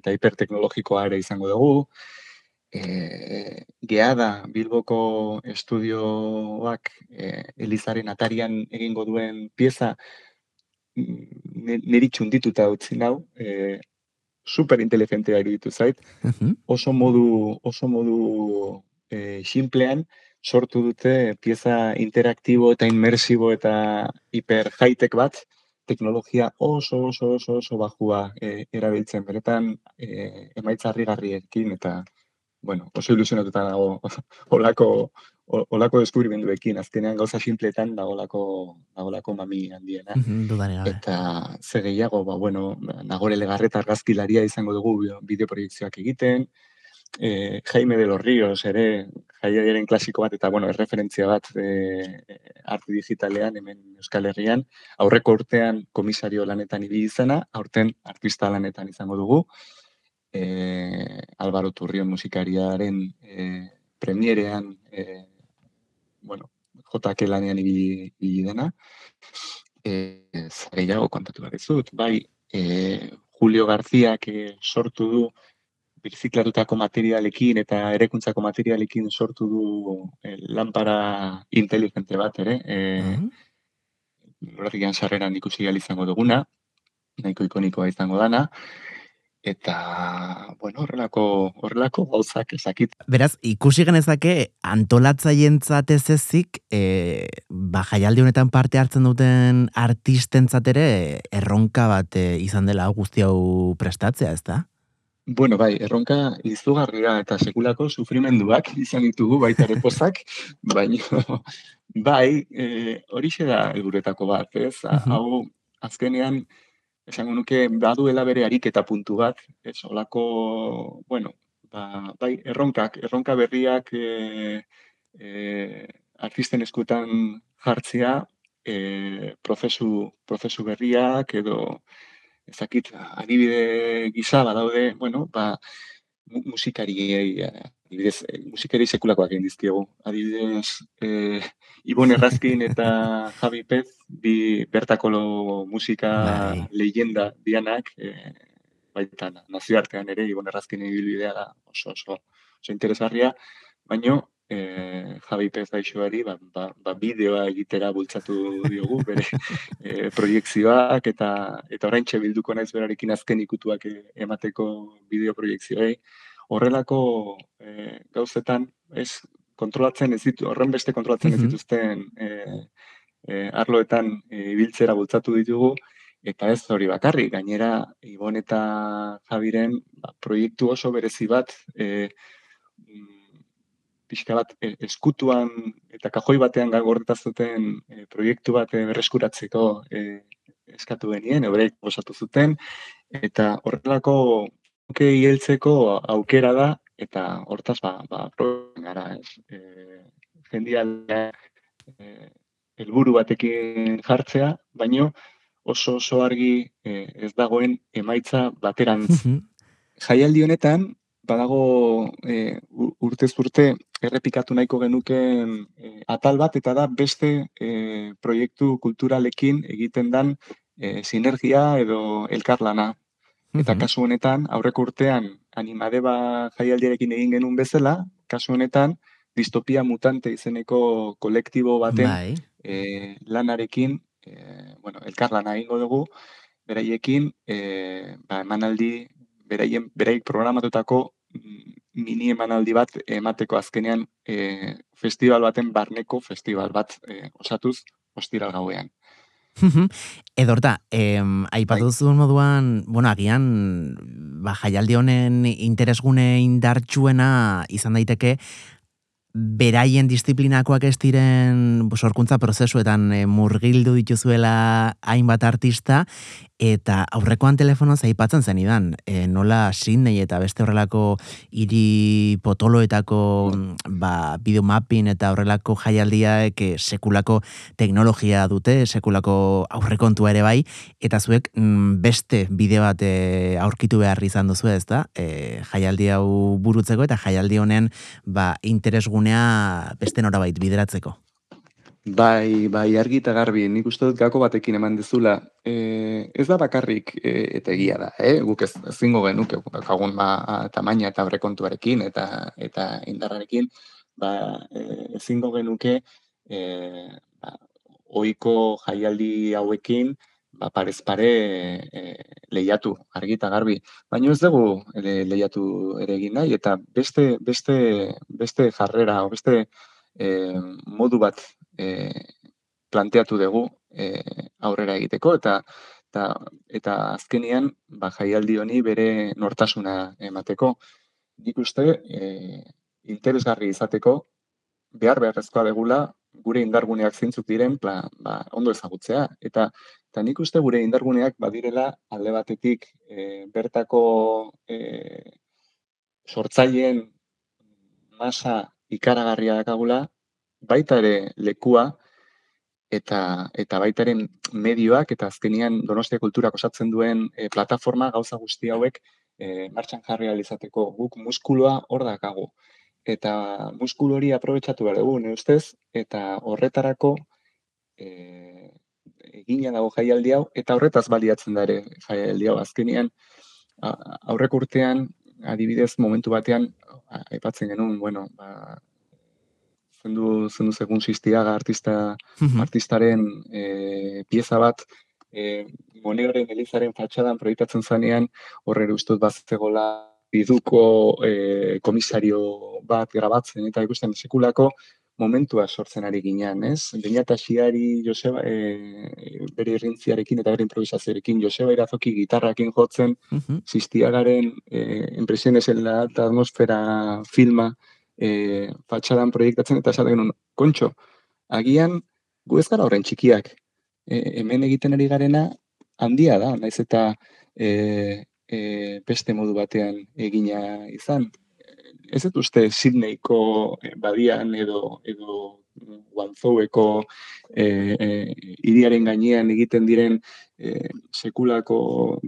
eta 0.00 0.14
hiperteknologikoa 0.14 1.06
ere 1.10 1.18
izango 1.18 1.48
dugu. 1.50 1.86
E, 2.74 3.64
geada 3.86 4.28
Bilboko 4.50 5.40
estudioak 5.54 6.90
e, 7.10 7.42
Elizaren 7.56 8.08
atarian 8.10 8.62
egingo 8.70 9.04
duen 9.06 9.48
pieza 9.54 9.94
niri 10.94 12.08
txundituta 12.08 12.66
utzi 12.70 12.96
nau, 12.98 13.18
e, 13.38 13.78
super 14.44 14.80
inteligentea 14.80 15.40
iruditu 15.40 15.70
zait, 15.70 15.98
oso 16.66 16.92
modu, 16.92 17.58
oso 17.62 17.88
modu 17.88 18.18
e, 19.10 19.42
simplean 19.44 20.04
sortu 20.44 20.82
dute 20.84 21.34
pieza 21.40 21.94
interaktibo 21.96 22.72
eta 22.74 22.86
inmersibo 22.86 23.50
eta 23.52 24.10
hiper 24.32 24.70
bat, 25.16 25.40
teknologia 25.86 26.50
oso 26.58 27.00
oso 27.10 27.34
oso 27.38 27.58
oso 27.60 27.78
bajua 27.78 28.32
e, 28.40 28.66
erabiltzen. 28.72 29.24
Beretan 29.24 29.70
e, 29.98 30.50
emaitza 30.56 30.90
harrigarriekin 30.90 31.72
eta 31.72 32.02
bueno, 32.64 32.90
oso 32.94 33.12
ilusionatuta 33.12 33.62
dago 33.68 34.00
olako 34.56 35.12
olako 35.46 36.00
deskubrimenduekin. 36.00 36.78
Azkenean 36.80 37.16
gauza 37.16 37.40
simpletan 37.40 37.94
dagolako 37.96 38.42
dagolako 38.96 39.34
mami 39.36 39.70
handiena. 39.72 40.16
eta 40.88 41.56
ze 41.60 41.82
gehiago, 41.82 42.24
ba 42.24 42.36
bueno, 42.36 42.78
nagore 43.04 43.36
legarreta 43.36 43.78
argazkilaria 43.78 44.44
izango 44.44 44.72
dugu 44.72 44.96
bideo 45.22 45.46
proiektzioak 45.46 45.98
egiten, 45.98 46.48
e, 47.18 47.62
Jaime 47.64 47.96
de 47.96 48.06
los 48.06 48.20
Ríos 48.20 48.64
ere 48.64 49.08
jaiaren 49.42 49.86
klasiko 49.86 50.22
bat 50.22 50.32
eta 50.32 50.48
bueno, 50.48 50.68
erreferentzia 50.68 51.26
bat 51.26 51.50
e, 51.56 52.24
arte 52.64 52.92
digitalean 52.92 53.56
hemen 53.56 53.96
Euskal 53.96 54.26
Herrian. 54.26 54.64
Aurreko 54.98 55.36
urtean 55.38 55.84
komisario 55.92 56.46
lanetan 56.46 56.82
ibili 56.84 57.04
izena, 57.10 57.42
aurten 57.52 57.92
artista 58.04 58.50
lanetan 58.50 58.88
izango 58.88 59.16
dugu. 59.16 59.44
E, 60.32 61.20
Alvaro 61.38 61.70
Turrion 61.72 62.08
musikariaren 62.10 63.00
e, 63.22 63.46
premierean 63.98 64.72
e, 64.90 65.24
bueno, 66.22 66.50
JK 66.92 67.28
lanean 67.28 67.58
ibili, 67.58 68.12
ibili 68.18 68.42
dena. 68.48 68.72
Eh, 69.84 70.48
gehiago 70.72 71.10
kontatu 71.12 71.42
behar 71.44 71.60
dut, 71.60 71.90
bai, 71.92 72.24
e, 72.52 73.10
Julio 73.38 73.66
Garziak 73.66 74.28
e, 74.28 74.56
sortu 74.62 75.10
du 75.10 75.24
birziklatutako 76.04 76.76
materialekin 76.76 77.62
eta 77.64 77.80
erekuntzako 77.96 78.44
materialekin 78.44 79.10
sortu 79.10 79.48
du 79.48 79.64
e, 80.22 80.36
lanpara 80.56 80.98
inteligente 81.50 82.16
bat 82.20 82.38
ere. 82.44 82.60
E, 82.64 82.78
uh 83.00 83.20
-huh. 84.40 84.92
sarreran 84.92 85.36
ikusi 85.36 85.64
izango 85.64 86.04
duguna, 86.06 86.44
nahiko 87.22 87.44
ikonikoa 87.44 87.88
izango 87.88 88.18
dana 88.18 88.48
eta 89.44 90.56
bueno, 90.60 90.80
horrelako 90.82 91.52
horrelako 91.60 92.06
gauzak 92.08 92.54
ezakit. 92.56 92.96
Beraz, 93.06 93.34
ikusi 93.44 93.84
genezake 93.84 94.34
antolatzaientzat 94.64 95.92
ez 95.92 96.04
ezik, 96.16 96.62
e, 96.72 97.28
ba 97.48 97.84
jaialdi 97.84 98.24
honetan 98.24 98.50
parte 98.50 98.80
hartzen 98.80 99.04
duten 99.04 99.66
artistentzat 99.76 100.72
ere 100.72 100.86
erronka 101.30 101.86
bat 101.92 102.16
e, 102.16 102.40
izan 102.40 102.66
dela 102.70 102.88
guzti 102.96 103.22
hau 103.26 103.76
prestatzea, 103.78 104.32
ez 104.32 104.42
da? 104.42 104.64
Bueno, 105.26 105.56
bai, 105.56 105.78
erronka 105.80 106.16
izugarria 106.44 107.14
eta 107.22 107.38
sekulako 107.40 107.86
sufrimenduak 107.88 108.66
izan 108.82 109.06
ditugu 109.06 109.38
baita 109.40 109.64
ere 109.64 109.78
pozak, 109.80 110.18
baina 110.74 111.38
bai, 112.08 112.44
e, 112.52 112.66
hori 113.08 113.30
da 113.38 113.70
helburetako 113.72 114.26
bat, 114.28 114.50
ez? 114.52 114.84
Hau 114.84 115.46
azkenean 115.80 116.42
esango 117.08 117.32
nuke 117.32 117.68
baduela 117.68 118.24
bere 118.24 118.44
ariketa 118.44 118.82
puntu 118.84 119.16
bat, 119.16 119.40
ez 119.64 119.78
olako, 119.84 121.00
bueno, 121.08 121.32
ba, 121.72 122.12
bai, 122.20 122.34
erronkak, 122.44 122.98
erronka 123.08 123.34
berriak 123.34 123.94
e, 123.94 124.60
e, 125.18 125.86
artisten 126.20 126.60
eskutan 126.68 127.40
jartzea, 127.64 128.18
e, 128.64 129.36
prozesu, 129.42 130.12
prozesu 130.26 130.64
berriak 130.68 131.34
edo 131.40 131.80
ezakit, 132.50 132.92
adibide 132.94 134.10
gisa 134.14 134.44
badaude, 134.44 134.94
bueno, 134.98 135.26
ba, 135.32 135.58
musikari, 136.26 136.96
adibidez, 137.44 138.24
eh, 138.28 138.40
musikari 138.50 138.86
sekulakoak 138.86 139.32
egin 139.32 139.44
dizkiegu. 139.44 139.84
Adibidez, 140.04 140.66
e, 141.00 141.40
Ibon 141.84 142.10
Errazkin 142.16 142.62
eta 142.64 142.88
Javi 143.40 143.62
Pez, 143.64 143.86
bi 144.08 144.64
bertako 144.64 145.10
musika 145.70 146.12
bai. 146.24 146.66
leyenda 146.72 147.32
dianak, 147.44 147.92
e, 147.98 148.12
baita 148.94 149.30
nazioartean 149.48 150.08
ere, 150.08 150.26
Ibon 150.28 150.48
Errazkin 150.48 150.82
ibilbidea 150.82 151.32
da 151.34 151.46
oso, 151.66 151.92
oso, 151.92 152.20
oso 152.60 152.72
interesgarria, 152.72 153.34
baino, 153.86 154.22
e, 154.48 155.18
Javi 155.28 155.50
Pez 155.50 155.68
daixoari, 155.70 156.22
ba, 156.24 156.36
ba, 156.54 156.68
ba, 156.84 156.94
bideoa 156.98 157.46
egitera 157.48 157.90
bultzatu 157.92 158.36
diogu, 158.68 159.00
bere 159.06 159.24
e, 159.80 160.10
proiektzioak, 160.14 161.08
eta 161.14 161.30
eta 161.70 161.88
orain 161.88 162.04
bilduko 162.04 162.54
naiz 162.54 162.70
berarekin 162.72 163.14
azken 163.14 163.40
ikutuak 163.40 163.86
e, 163.86 163.94
emateko 164.26 164.66
bideo 165.10 165.34
proiektzioei. 165.34 165.96
Horrelako 166.52 167.00
e, 167.58 167.98
gauzetan, 168.12 168.68
ez 168.94 169.10
kontrolatzen 169.56 170.12
ez 170.12 170.22
ditu, 170.24 170.48
horren 170.50 170.70
beste 170.70 170.92
kontrolatzen 170.92 171.34
ez 171.34 171.40
dituzten 171.40 172.04
e, 172.18 172.28
e, 173.28 173.48
arloetan 173.48 174.10
ibiltzera 174.30 174.94
bultzatu 174.98 175.34
ditugu, 175.38 175.74
eta 176.24 176.48
ez 176.52 176.62
hori 176.72 176.88
bakarrik, 176.88 177.32
gainera, 177.32 177.84
Ibon 178.08 178.36
eta 178.40 178.60
Javiren 179.30 179.76
ba, 180.00 180.12
proiektu 180.20 180.70
oso 180.72 180.90
berezi 180.92 181.28
bat, 181.30 181.52
e, 181.76 182.08
pixka 184.08 184.36
bat 184.38 184.54
e, 184.60 184.74
eskutuan 184.88 185.50
eta 185.92 186.10
kajoi 186.14 186.36
batean 186.42 186.70
gordeta 186.74 187.16
zuten 187.16 187.78
e, 187.88 188.06
proiektu 188.10 188.56
bat 188.56 188.74
e, 188.74 188.84
berreskuratzeko 188.90 189.64
e, 189.90 190.04
eskatu 190.74 191.12
genien, 191.12 191.44
ebreik 191.44 191.76
osatu 191.84 192.14
zuten, 192.14 192.56
eta 193.14 193.54
horrelako 193.64 194.14
oke 194.90 195.10
hieltzeko 195.10 195.74
aukera 196.16 196.52
da, 196.56 196.68
eta 197.00 197.24
hortaz, 197.50 197.78
ba, 197.82 197.98
ba 198.08 198.28
gara, 198.82 199.06
ez, 199.18 199.38
e, 199.50 200.00
jendialea 200.50 201.30
e, 201.98 202.30
helburu 202.80 203.16
batekin 203.18 204.00
jartzea, 204.02 204.54
baino 204.74 205.12
oso 205.64 205.96
oso 205.96 206.22
argi 206.22 206.66
e, 206.84 207.06
ez 207.14 207.32
dagoen 207.34 207.78
emaitza 207.92 208.50
baterantz. 208.60 209.22
Jaialdi 210.04 210.42
honetan, 210.42 210.88
badago 211.26 212.12
e, 212.22 212.60
urtez 213.00 213.32
urte 213.38 213.74
errepikatu 214.04 214.54
nahiko 214.54 214.78
genuken 214.82 215.54
e, 215.76 216.02
atal 216.08 216.38
bat 216.38 216.56
eta 216.56 216.74
da 216.74 216.86
beste 216.86 217.30
e, 217.60 218.12
proiektu 218.20 218.76
kulturalekin 218.78 219.64
egiten 219.76 220.10
dan 220.10 220.36
e, 220.76 221.02
sinergia 221.02 221.78
edo 221.80 222.26
elkarlana. 222.30 222.92
Eta 223.54 223.76
kasu 223.78 224.02
honetan, 224.02 224.48
aurreko 224.50 224.82
urtean 224.82 225.28
animadeba 225.54 226.14
jaialdiarekin 226.58 227.12
egin 227.14 227.36
genuen 227.36 227.54
bezala, 227.54 228.00
kasu 228.26 228.56
honetan, 228.56 228.96
distopia 229.36 229.84
mutante 229.86 230.32
izeneko 230.34 231.14
kolektibo 231.22 231.78
baten 231.78 232.08
bai. 232.08 232.34
e, 232.64 233.16
lanarekin, 233.26 234.00
e, 234.26 234.34
bueno, 234.82 234.98
elkarlana 235.06 235.54
egingo 235.54 235.78
dugu, 235.78 236.00
beraiekin, 236.66 237.30
e, 237.46 238.16
ba, 238.26 238.40
emanaldi, 238.40 239.06
beraien, 239.48 239.90
beraik 239.94 240.24
programatutako 240.24 241.14
mini 241.94 242.30
emanaldi 242.34 242.74
bat 242.74 242.90
emateko 243.06 243.58
azkenean 243.58 244.04
e, 244.26 244.74
festival 244.98 245.42
baten 245.46 245.72
barneko 245.72 246.20
festival 246.20 246.72
bat 246.74 246.96
e, 247.06 247.30
osatuz 247.40 247.82
ostiral 248.14 248.52
gauean. 248.54 248.90
Edorta, 250.36 250.80
em, 250.90 251.44
aipatu 251.54 251.86
bai. 251.86 252.14
moduan, 252.14 252.84
bueno, 252.86 253.08
agian, 253.08 253.94
ba, 254.42 254.54
jaialdi 254.54 254.96
honen 254.98 255.44
interesgune 255.46 256.40
indartsuena 256.42 257.64
izan 257.68 257.94
daiteke, 257.94 258.38
beraien 259.34 260.06
disiplinakoak 260.06 260.84
ez 260.86 260.94
diren 261.02 261.90
sorkuntza 261.98 262.38
prozesuetan 262.38 263.10
e, 263.12 263.24
murgildu 263.26 263.96
dituzuela 263.98 264.94
hainbat 265.02 265.42
artista 265.42 266.04
eta 266.62 267.02
aurrekoan 267.10 267.56
telefonoz 267.58 268.04
aipatzen 268.06 268.42
zen 268.42 268.58
idan, 268.62 268.92
e, 269.06 269.26
nola 269.26 269.72
Sydney 269.72 270.20
eta 270.22 270.38
beste 270.38 270.62
horrelako 270.62 271.16
hiri 271.50 272.38
potoloetako 272.44 273.18
ba, 273.88 274.36
videomapping 274.44 275.10
eta 275.10 275.32
horrelako 275.34 275.74
jaialdiaek 275.82 276.60
e, 276.62 276.70
sekulako 276.78 277.40
teknologia 277.76 278.46
dute, 278.48 278.84
sekulako 278.86 279.66
aurrekontua 279.70 280.30
ere 280.30 280.46
bai, 280.46 280.60
eta 281.02 281.18
zuek 281.18 281.50
mm, 281.56 281.98
beste 282.04 282.44
bideo 282.50 282.86
bat 282.86 283.02
e, 283.02 283.56
aurkitu 283.58 283.98
behar 284.04 284.22
izan 284.22 284.46
duzu 284.50 284.70
ez 284.70 284.84
da, 284.86 285.04
e, 285.18 285.60
jaialdi 285.72 286.12
hau 286.14 286.56
burutzeko 286.62 287.08
eta 287.08 287.18
jaialdi 287.18 287.58
honen 287.58 287.90
ba, 288.26 288.54
interesgunea 288.62 289.94
beste 289.98 290.22
norabait 290.22 290.58
bideratzeko. 290.58 291.18
Bai, 292.06 292.68
bai, 292.68 292.98
argi 293.00 293.16
eta 293.22 293.32
garbi, 293.32 293.62
nik 293.72 293.86
uste 293.88 294.04
dut 294.10 294.18
gako 294.20 294.40
batekin 294.42 294.76
eman 294.76 294.96
dezula. 294.96 295.38
E, 295.64 296.28
ez 296.36 296.44
da 296.50 296.58
bakarrik 296.60 297.14
e, 297.16 297.32
eta 297.56 297.72
egia 297.72 297.96
da, 297.96 298.10
eh? 298.20 298.42
guk 298.44 298.60
ez 298.66 298.74
zingo 298.92 299.22
genuk, 299.24 299.54
kagun 299.86 300.12
ma, 300.12 300.26
tamaina 300.74 301.08
eta 301.08 301.24
brekontuarekin 301.24 302.02
eta 302.04 302.26
eta 302.68 302.84
indarrarekin, 303.08 303.70
ba, 304.20 304.34
e, 304.68 305.16
zingo 305.18 305.50
genuke 305.56 305.96
e, 306.50 306.60
ba, 307.40 307.56
oiko 308.20 308.76
jaialdi 308.84 309.54
hauekin, 309.56 310.12
ba, 310.60 310.68
parez 310.68 311.00
pare 311.00 311.32
e, 311.88 312.04
lehiatu, 312.52 312.98
argi 313.16 313.40
eta 313.40 313.48
garbi. 313.48 313.80
Baina 314.12 314.28
ez 314.36 314.42
dugu 314.44 314.82
e, 314.92 315.24
lehiatu 315.24 315.66
ere 316.04 316.20
egin 316.20 316.36
nahi, 316.36 316.52
eta 316.60 316.76
beste, 317.00 317.30
beste, 317.40 318.12
beste 318.28 318.70
jarrera, 318.76 319.22
o 319.24 319.32
beste 319.32 319.62
e, 320.20 320.34
modu 320.84 321.24
bat 321.28 321.40
e, 321.78 322.12
planteatu 322.90 323.38
dugu 323.38 323.66
e, 323.90 324.12
aurrera 324.60 324.96
egiteko 325.00 325.34
eta 325.40 325.60
eta, 326.14 326.28
eta 326.68 326.94
azkenian 327.14 327.70
ba, 327.88 328.10
jaialdi 328.14 328.58
honi 328.62 328.82
bere 328.86 329.32
nortasuna 329.36 330.14
emateko. 330.20 330.76
Nik 331.44 331.58
uste 331.58 331.98
e, 332.06 332.62
interesgarri 333.10 333.68
izateko 333.74 334.20
behar 334.94 335.18
beharrezkoa 335.20 335.64
degula 335.66 336.04
gure 336.44 336.62
indarguneak 336.62 337.14
zintzuk 337.14 337.46
diren 337.46 337.78
pla, 337.78 337.96
ba, 338.22 338.40
ondo 338.52 338.70
ezagutzea. 338.70 339.26
Eta, 339.40 339.68
eta 340.10 340.22
nik 340.22 340.38
uste 340.40 340.62
gure 340.62 340.82
indarguneak 340.82 341.34
badirela 341.38 341.88
alde 342.10 342.34
batetik 342.34 342.86
e, 343.08 343.46
bertako 343.54 344.04
e, 344.70 344.78
sortzaileen 346.30 347.02
masa 348.18 348.60
ikaragarria 348.94 349.58
dakagula, 349.60 350.04
baita 350.68 350.98
ere 351.02 351.32
lekua, 351.36 351.90
eta 352.90 353.20
eta 353.54 353.80
baita 353.82 354.04
ere 354.04 354.14
medioak 354.52 355.12
eta 355.12 355.26
azkenian 355.32 355.80
Donostia 355.88 356.22
kulturak 356.22 356.54
osatzen 356.54 356.90
duen 356.90 357.28
e, 357.36 357.48
plataforma 357.48 358.10
gauza 358.14 358.36
guzti 358.36 358.70
hauek 358.70 359.00
e, 359.38 359.68
martxan 359.74 360.02
jarri 360.06 360.30
izateko 360.40 360.90
guk 360.98 361.16
muskuloa 361.16 361.80
hor 361.88 362.04
dakago 362.04 362.52
eta 363.04 363.70
muskul 363.80 364.14
hori 364.16 364.32
aprobetxatu 364.32 364.84
behar 364.84 364.96
dugu, 364.96 365.18
ustez, 365.32 365.74
eta 365.92 366.38
horretarako 366.42 367.14
e, 367.98 368.70
egina 369.44 369.72
dago 369.74 369.90
jaialdi 369.96 370.32
hau, 370.32 370.46
eta 370.54 370.74
horretaz 370.74 371.08
baliatzen 371.12 371.54
da 371.54 371.66
ere 371.68 371.82
jaialdi 372.06 372.48
hau. 372.48 372.56
Azkenian, 372.62 373.10
aurrek 373.82 374.54
urtean, 374.56 375.08
adibidez, 375.44 375.94
momentu 375.98 376.32
batean, 376.32 376.70
aipatzen 377.30 377.68
genuen, 377.74 377.98
bueno, 378.00 378.26
ba, 378.38 378.78
zendu, 380.04 380.48
zendu 380.50 380.72
segun 380.72 381.00
ziztiaga 381.00 381.54
artista, 381.54 382.16
artistaren 382.60 383.24
e, 383.50 384.24
pieza 384.28 384.60
bat, 384.62 384.84
e, 385.32 385.66
moneoren 386.04 386.50
elizaren 386.54 386.92
fatxadan 386.96 387.40
proiektatzen 387.40 387.82
zanean, 387.82 388.28
horre 388.64 388.90
ustut 388.92 389.20
bat 389.20 389.40
zegoela 389.48 389.86
biduko 390.34 390.82
e, 391.24 391.78
komisario 391.82 392.42
bat 392.84 393.10
grabatzen, 393.14 393.66
eta 393.70 393.84
ikusten 393.86 394.14
sekulako 394.14 394.70
momentua 395.22 395.68
sortzen 395.68 396.04
ari 396.08 396.20
ginean, 396.24 396.64
ez? 396.66 396.90
Eta 396.98 397.36
xiari 397.38 398.02
Joseba, 398.02 398.42
e, 398.42 399.44
bere 399.54 399.76
irrintziarekin 399.76 400.42
eta 400.42 400.50
bere 400.50 400.66
improvisazioarekin, 400.66 401.40
Joseba 401.42 401.72
irazoki 401.72 402.12
gitarrakin 402.16 402.72
jotzen, 402.74 403.14
uh 403.30 403.38
-huh. 403.38 403.60
ziztiagaren 403.62 404.52
e, 404.70 404.80
eta 405.22 406.26
atmosfera 406.26 407.22
filma 407.30 407.70
e, 408.18 408.70
fatxadan 408.90 409.32
proiektatzen, 409.34 409.80
eta 409.82 409.94
esaten 409.94 410.14
genuen, 410.14 410.32
kontxo, 410.54 410.92
agian 411.48 412.00
gu 412.46 412.60
ez 412.60 412.68
gara 412.68 412.84
horren 412.84 413.04
txikiak, 413.06 413.54
e, 414.08 414.20
hemen 414.40 414.66
egiten 414.68 414.96
ari 414.96 415.08
garena 415.08 415.48
handia 415.98 416.38
da, 416.42 416.54
naiz 416.56 416.76
eta 416.80 417.06
e, 417.56 417.68
e, 418.48 418.60
beste 419.06 419.34
modu 419.34 419.54
batean 419.56 420.02
egina 420.16 420.60
izan, 420.92 421.30
ez 422.14 422.22
dut 422.26 422.40
uste 422.42 422.68
Sydneyko 422.70 423.38
eh, 423.82 423.94
badian 424.00 424.54
edo 424.54 425.00
edo 425.04 425.60
Guangzhoueko 426.14 426.86
eh, 427.56 427.96
eh, 427.98 428.34
iriaren 428.62 429.08
gainean 429.08 429.50
egiten 429.50 429.86
diren 429.88 430.20
eh, 430.58 430.90
sekulako 431.10 431.78